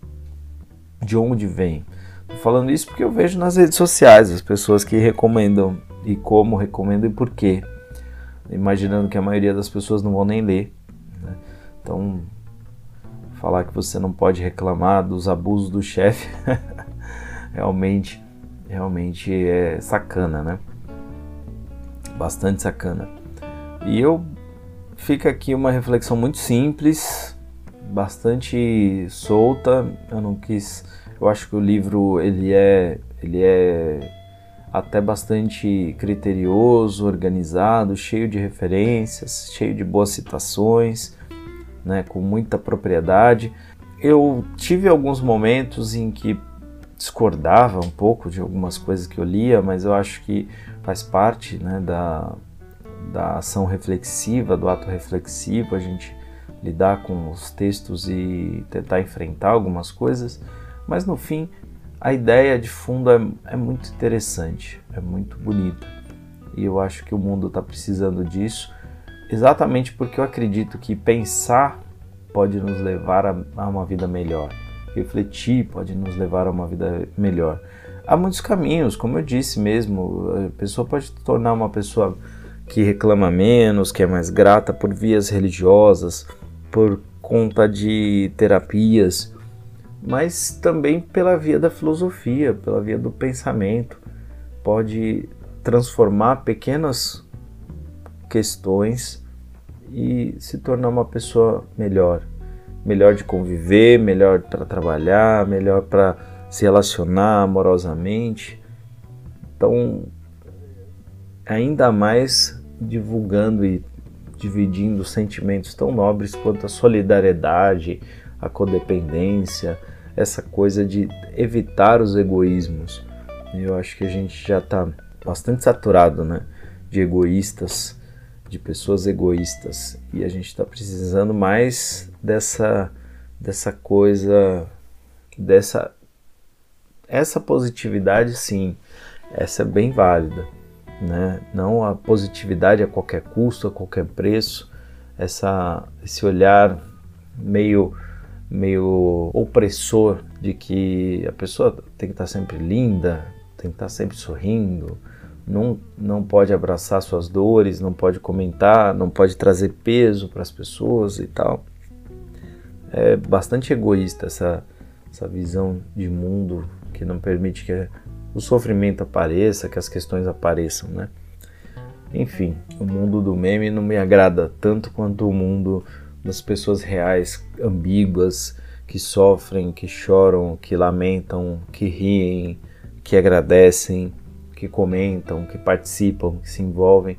de 1.04 1.16
onde 1.16 1.46
vem. 1.46 1.84
Tô 2.26 2.36
falando 2.36 2.70
isso 2.70 2.86
porque 2.86 3.04
eu 3.04 3.10
vejo 3.10 3.38
nas 3.38 3.56
redes 3.56 3.76
sociais 3.76 4.30
as 4.30 4.40
pessoas 4.40 4.82
que 4.82 4.96
recomendam 4.96 5.76
e 6.04 6.16
como 6.16 6.56
recomendam 6.56 7.10
e 7.10 7.12
por 7.12 7.30
quê. 7.30 7.62
Imaginando 8.50 9.08
que 9.08 9.18
a 9.18 9.22
maioria 9.22 9.52
das 9.52 9.68
pessoas 9.68 10.02
não 10.02 10.12
vão 10.12 10.24
nem 10.24 10.40
ler. 10.40 10.74
Né? 11.22 11.36
Então, 11.82 12.20
falar 13.34 13.64
que 13.64 13.74
você 13.74 13.98
não 13.98 14.12
pode 14.12 14.42
reclamar 14.42 15.06
dos 15.06 15.28
abusos 15.28 15.70
do 15.70 15.82
chefe 15.82 16.28
realmente, 17.52 18.22
realmente 18.68 19.32
é 19.32 19.80
sacana, 19.80 20.42
né? 20.42 20.58
Bastante 22.16 22.62
sacana. 22.62 23.08
E 23.86 24.00
eu 24.00 24.24
fica 24.96 25.30
aqui 25.30 25.54
uma 25.54 25.70
reflexão 25.70 26.16
muito 26.16 26.38
simples, 26.38 27.38
bastante 27.90 29.06
solta. 29.08 29.86
Eu 30.10 30.20
não 30.20 30.34
quis, 30.34 30.84
eu 31.20 31.28
acho 31.28 31.48
que 31.48 31.56
o 31.56 31.60
livro 31.60 32.20
ele 32.20 32.52
é 32.52 32.98
ele 33.22 33.42
é 33.42 34.17
até 34.72 35.00
bastante 35.00 35.94
criterioso, 35.98 37.06
organizado, 37.06 37.96
cheio 37.96 38.28
de 38.28 38.38
referências, 38.38 39.50
cheio 39.52 39.74
de 39.74 39.84
boas 39.84 40.10
citações, 40.10 41.16
né, 41.84 42.02
com 42.02 42.20
muita 42.20 42.58
propriedade. 42.58 43.52
Eu 44.00 44.44
tive 44.56 44.88
alguns 44.88 45.20
momentos 45.20 45.94
em 45.94 46.10
que 46.10 46.38
discordava 46.96 47.78
um 47.78 47.90
pouco 47.90 48.28
de 48.28 48.40
algumas 48.40 48.76
coisas 48.76 49.06
que 49.06 49.18
eu 49.18 49.24
lia, 49.24 49.62
mas 49.62 49.84
eu 49.84 49.94
acho 49.94 50.22
que 50.22 50.48
faz 50.82 51.02
parte 51.02 51.56
né, 51.62 51.80
da, 51.80 52.32
da 53.12 53.38
ação 53.38 53.64
reflexiva, 53.64 54.56
do 54.56 54.68
ato 54.68 54.88
reflexivo, 54.88 55.74
a 55.74 55.78
gente 55.78 56.14
lidar 56.62 57.04
com 57.04 57.30
os 57.30 57.50
textos 57.50 58.08
e 58.08 58.64
tentar 58.68 59.00
enfrentar 59.00 59.50
algumas 59.50 59.90
coisas, 59.90 60.42
mas 60.86 61.06
no 61.06 61.16
fim 61.16 61.48
a 62.00 62.12
ideia 62.12 62.58
de 62.58 62.68
fundo 62.68 63.10
é, 63.10 63.20
é 63.46 63.56
muito 63.56 63.88
interessante, 63.90 64.80
é 64.92 65.00
muito 65.00 65.36
bonita 65.36 65.86
e 66.56 66.64
eu 66.64 66.80
acho 66.80 67.04
que 67.04 67.14
o 67.14 67.18
mundo 67.18 67.46
está 67.46 67.62
precisando 67.62 68.24
disso, 68.24 68.72
exatamente 69.30 69.92
porque 69.92 70.18
eu 70.18 70.24
acredito 70.24 70.78
que 70.78 70.96
pensar 70.96 71.80
pode 72.32 72.60
nos 72.60 72.80
levar 72.80 73.26
a, 73.26 73.36
a 73.56 73.68
uma 73.68 73.84
vida 73.84 74.06
melhor, 74.06 74.50
refletir 74.94 75.68
pode 75.68 75.94
nos 75.94 76.16
levar 76.16 76.46
a 76.46 76.50
uma 76.50 76.66
vida 76.66 77.08
melhor. 77.16 77.60
Há 78.06 78.16
muitos 78.16 78.40
caminhos, 78.40 78.96
como 78.96 79.18
eu 79.18 79.22
disse 79.22 79.60
mesmo, 79.60 80.32
a 80.46 80.58
pessoa 80.58 80.86
pode 80.86 81.12
tornar 81.12 81.52
uma 81.52 81.68
pessoa 81.68 82.16
que 82.66 82.82
reclama 82.82 83.30
menos, 83.30 83.92
que 83.92 84.02
é 84.02 84.06
mais 84.06 84.30
grata 84.30 84.72
por 84.72 84.92
vias 84.92 85.28
religiosas, 85.28 86.26
por 86.70 87.00
conta 87.20 87.68
de 87.68 88.32
terapias, 88.36 89.34
mas 90.08 90.58
também 90.62 91.00
pela 91.00 91.36
via 91.36 91.60
da 91.60 91.68
filosofia, 91.68 92.54
pela 92.54 92.80
via 92.80 92.96
do 92.96 93.10
pensamento. 93.10 94.00
Pode 94.64 95.28
transformar 95.62 96.36
pequenas 96.36 97.22
questões 98.30 99.22
e 99.92 100.34
se 100.38 100.58
tornar 100.58 100.88
uma 100.88 101.04
pessoa 101.04 101.64
melhor. 101.76 102.22
Melhor 102.86 103.14
de 103.14 103.22
conviver, 103.22 103.98
melhor 103.98 104.40
para 104.40 104.64
trabalhar, 104.64 105.46
melhor 105.46 105.82
para 105.82 106.16
se 106.48 106.64
relacionar 106.64 107.42
amorosamente. 107.42 108.62
Então, 109.54 110.04
ainda 111.44 111.92
mais 111.92 112.64
divulgando 112.80 113.62
e 113.62 113.84
dividindo 114.38 115.04
sentimentos 115.04 115.74
tão 115.74 115.92
nobres 115.92 116.34
quanto 116.34 116.64
a 116.64 116.68
solidariedade, 116.68 118.00
a 118.40 118.48
codependência, 118.48 119.78
essa 120.18 120.42
coisa 120.42 120.84
de 120.84 121.08
evitar 121.36 122.00
os 122.00 122.16
egoísmos. 122.16 123.04
Eu 123.54 123.76
acho 123.76 123.96
que 123.96 124.04
a 124.04 124.08
gente 124.08 124.46
já 124.46 124.58
está 124.58 124.88
bastante 125.24 125.62
saturado 125.62 126.24
né, 126.24 126.42
de 126.90 127.00
egoístas, 127.00 127.98
de 128.48 128.58
pessoas 128.58 129.06
egoístas, 129.06 129.98
e 130.12 130.24
a 130.24 130.28
gente 130.28 130.46
está 130.46 130.64
precisando 130.64 131.34
mais 131.34 132.10
dessa, 132.22 132.90
dessa 133.38 133.72
coisa, 133.72 134.66
dessa 135.36 135.94
essa 137.06 137.40
positividade, 137.40 138.36
sim, 138.36 138.76
essa 139.32 139.62
é 139.62 139.64
bem 139.64 139.90
válida 139.90 140.46
né? 141.00 141.40
não 141.54 141.84
a 141.84 141.94
positividade 141.94 142.82
a 142.82 142.86
qualquer 142.86 143.22
custo, 143.22 143.68
a 143.68 143.70
qualquer 143.70 144.04
preço, 144.04 144.70
essa, 145.16 145.84
esse 146.02 146.24
olhar 146.24 146.78
meio, 147.36 147.96
meio 148.50 149.30
opressor 149.34 150.22
de 150.40 150.54
que 150.54 151.24
a 151.26 151.32
pessoa 151.32 151.76
tem 151.96 152.08
que 152.08 152.14
estar 152.14 152.26
sempre 152.26 152.58
linda, 152.58 153.26
tem 153.56 153.70
que 153.70 153.74
estar 153.74 153.88
sempre 153.88 154.16
sorrindo, 154.16 154.96
não, 155.46 155.78
não 155.96 156.22
pode 156.22 156.52
abraçar 156.52 157.00
suas 157.02 157.28
dores, 157.28 157.80
não 157.80 157.92
pode 157.92 158.20
comentar, 158.20 158.94
não 158.94 159.08
pode 159.08 159.36
trazer 159.36 159.70
peso 159.82 160.28
para 160.28 160.42
as 160.42 160.50
pessoas 160.50 161.18
e 161.18 161.26
tal. 161.26 161.64
É 162.90 163.16
bastante 163.16 163.72
egoísta 163.72 164.26
essa, 164.26 164.64
essa 165.10 165.26
visão 165.26 165.80
de 165.96 166.08
mundo 166.08 166.64
que 166.92 167.04
não 167.04 167.18
permite 167.18 167.64
que 167.64 167.88
o 168.34 168.40
sofrimento 168.40 169.02
apareça, 169.02 169.68
que 169.68 169.78
as 169.78 169.88
questões 169.88 170.26
apareçam, 170.26 170.88
né? 170.90 171.08
Enfim, 172.12 172.56
o 172.78 172.84
mundo 172.84 173.20
do 173.20 173.36
meme 173.36 173.70
não 173.70 173.82
me 173.82 173.96
agrada 173.96 174.50
tanto 174.60 174.90
quanto 174.92 175.28
o 175.28 175.32
mundo 175.32 175.84
das 176.28 176.42
pessoas 176.42 176.82
reais, 176.82 177.42
ambíguas, 177.58 178.54
que 178.86 178.98
sofrem, 178.98 179.72
que 179.72 179.88
choram, 179.88 180.58
que 180.60 180.76
lamentam, 180.76 181.58
que 181.72 181.86
riem, 181.88 182.60
que 183.02 183.16
agradecem, 183.16 184.12
que 184.54 184.68
comentam, 184.68 185.46
que 185.46 185.56
participam, 185.56 186.36
que 186.36 186.50
se 186.50 186.62
envolvem. 186.62 187.16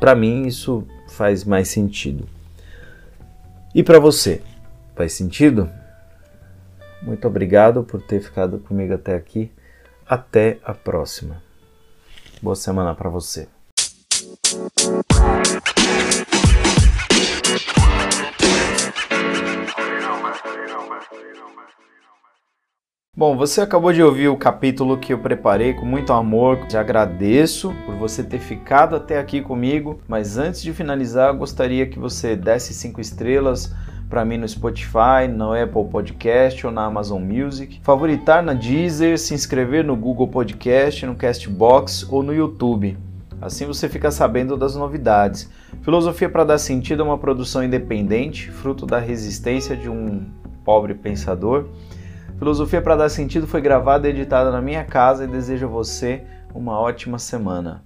Para 0.00 0.14
mim 0.14 0.46
isso 0.46 0.86
faz 1.06 1.44
mais 1.44 1.68
sentido. 1.68 2.26
E 3.74 3.82
para 3.82 3.98
você, 3.98 4.40
faz 4.96 5.12
sentido? 5.12 5.68
Muito 7.02 7.28
obrigado 7.28 7.84
por 7.84 8.00
ter 8.00 8.22
ficado 8.22 8.58
comigo 8.58 8.94
até 8.94 9.14
aqui. 9.14 9.52
Até 10.08 10.58
a 10.64 10.72
próxima. 10.72 11.42
Boa 12.40 12.56
semana 12.56 12.94
para 12.94 13.10
você. 13.10 13.48
Bom, 23.16 23.36
você 23.36 23.60
acabou 23.60 23.92
de 23.92 24.02
ouvir 24.02 24.26
o 24.26 24.36
capítulo 24.36 24.98
que 24.98 25.12
eu 25.12 25.18
preparei 25.20 25.72
com 25.72 25.86
muito 25.86 26.12
amor. 26.12 26.66
Te 26.66 26.76
agradeço 26.76 27.72
por 27.86 27.94
você 27.94 28.24
ter 28.24 28.40
ficado 28.40 28.96
até 28.96 29.20
aqui 29.20 29.40
comigo, 29.40 30.00
mas 30.08 30.36
antes 30.36 30.60
de 30.60 30.72
finalizar, 30.72 31.32
gostaria 31.32 31.86
que 31.86 31.96
você 31.96 32.34
desse 32.34 32.74
cinco 32.74 33.00
estrelas 33.00 33.72
para 34.10 34.24
mim 34.24 34.36
no 34.36 34.48
Spotify, 34.48 35.28
no 35.32 35.52
Apple 35.52 35.84
Podcast 35.84 36.66
ou 36.66 36.72
na 36.72 36.86
Amazon 36.86 37.22
Music, 37.22 37.78
favoritar 37.84 38.42
na 38.42 38.52
Deezer, 38.52 39.16
se 39.16 39.32
inscrever 39.32 39.84
no 39.84 39.94
Google 39.94 40.26
Podcast, 40.26 41.06
no 41.06 41.14
Castbox 41.14 42.04
ou 42.10 42.20
no 42.20 42.34
YouTube. 42.34 42.98
Assim 43.40 43.64
você 43.64 43.88
fica 43.88 44.10
sabendo 44.10 44.56
das 44.56 44.74
novidades. 44.74 45.48
Filosofia 45.82 46.28
para 46.28 46.42
dar 46.42 46.58
sentido 46.58 47.02
é 47.02 47.06
uma 47.06 47.18
produção 47.18 47.62
independente, 47.62 48.50
fruto 48.50 48.84
da 48.84 48.98
resistência 48.98 49.76
de 49.76 49.88
um 49.88 50.26
pobre 50.64 50.94
pensador. 50.94 51.66
Filosofia 52.44 52.82
para 52.82 52.94
dar 52.94 53.08
sentido 53.08 53.46
foi 53.46 53.62
gravada 53.62 54.06
e 54.06 54.10
editada 54.10 54.50
na 54.50 54.60
minha 54.60 54.84
casa 54.84 55.24
e 55.24 55.26
desejo 55.26 55.64
a 55.64 55.70
você 55.70 56.26
uma 56.54 56.78
ótima 56.78 57.18
semana. 57.18 57.82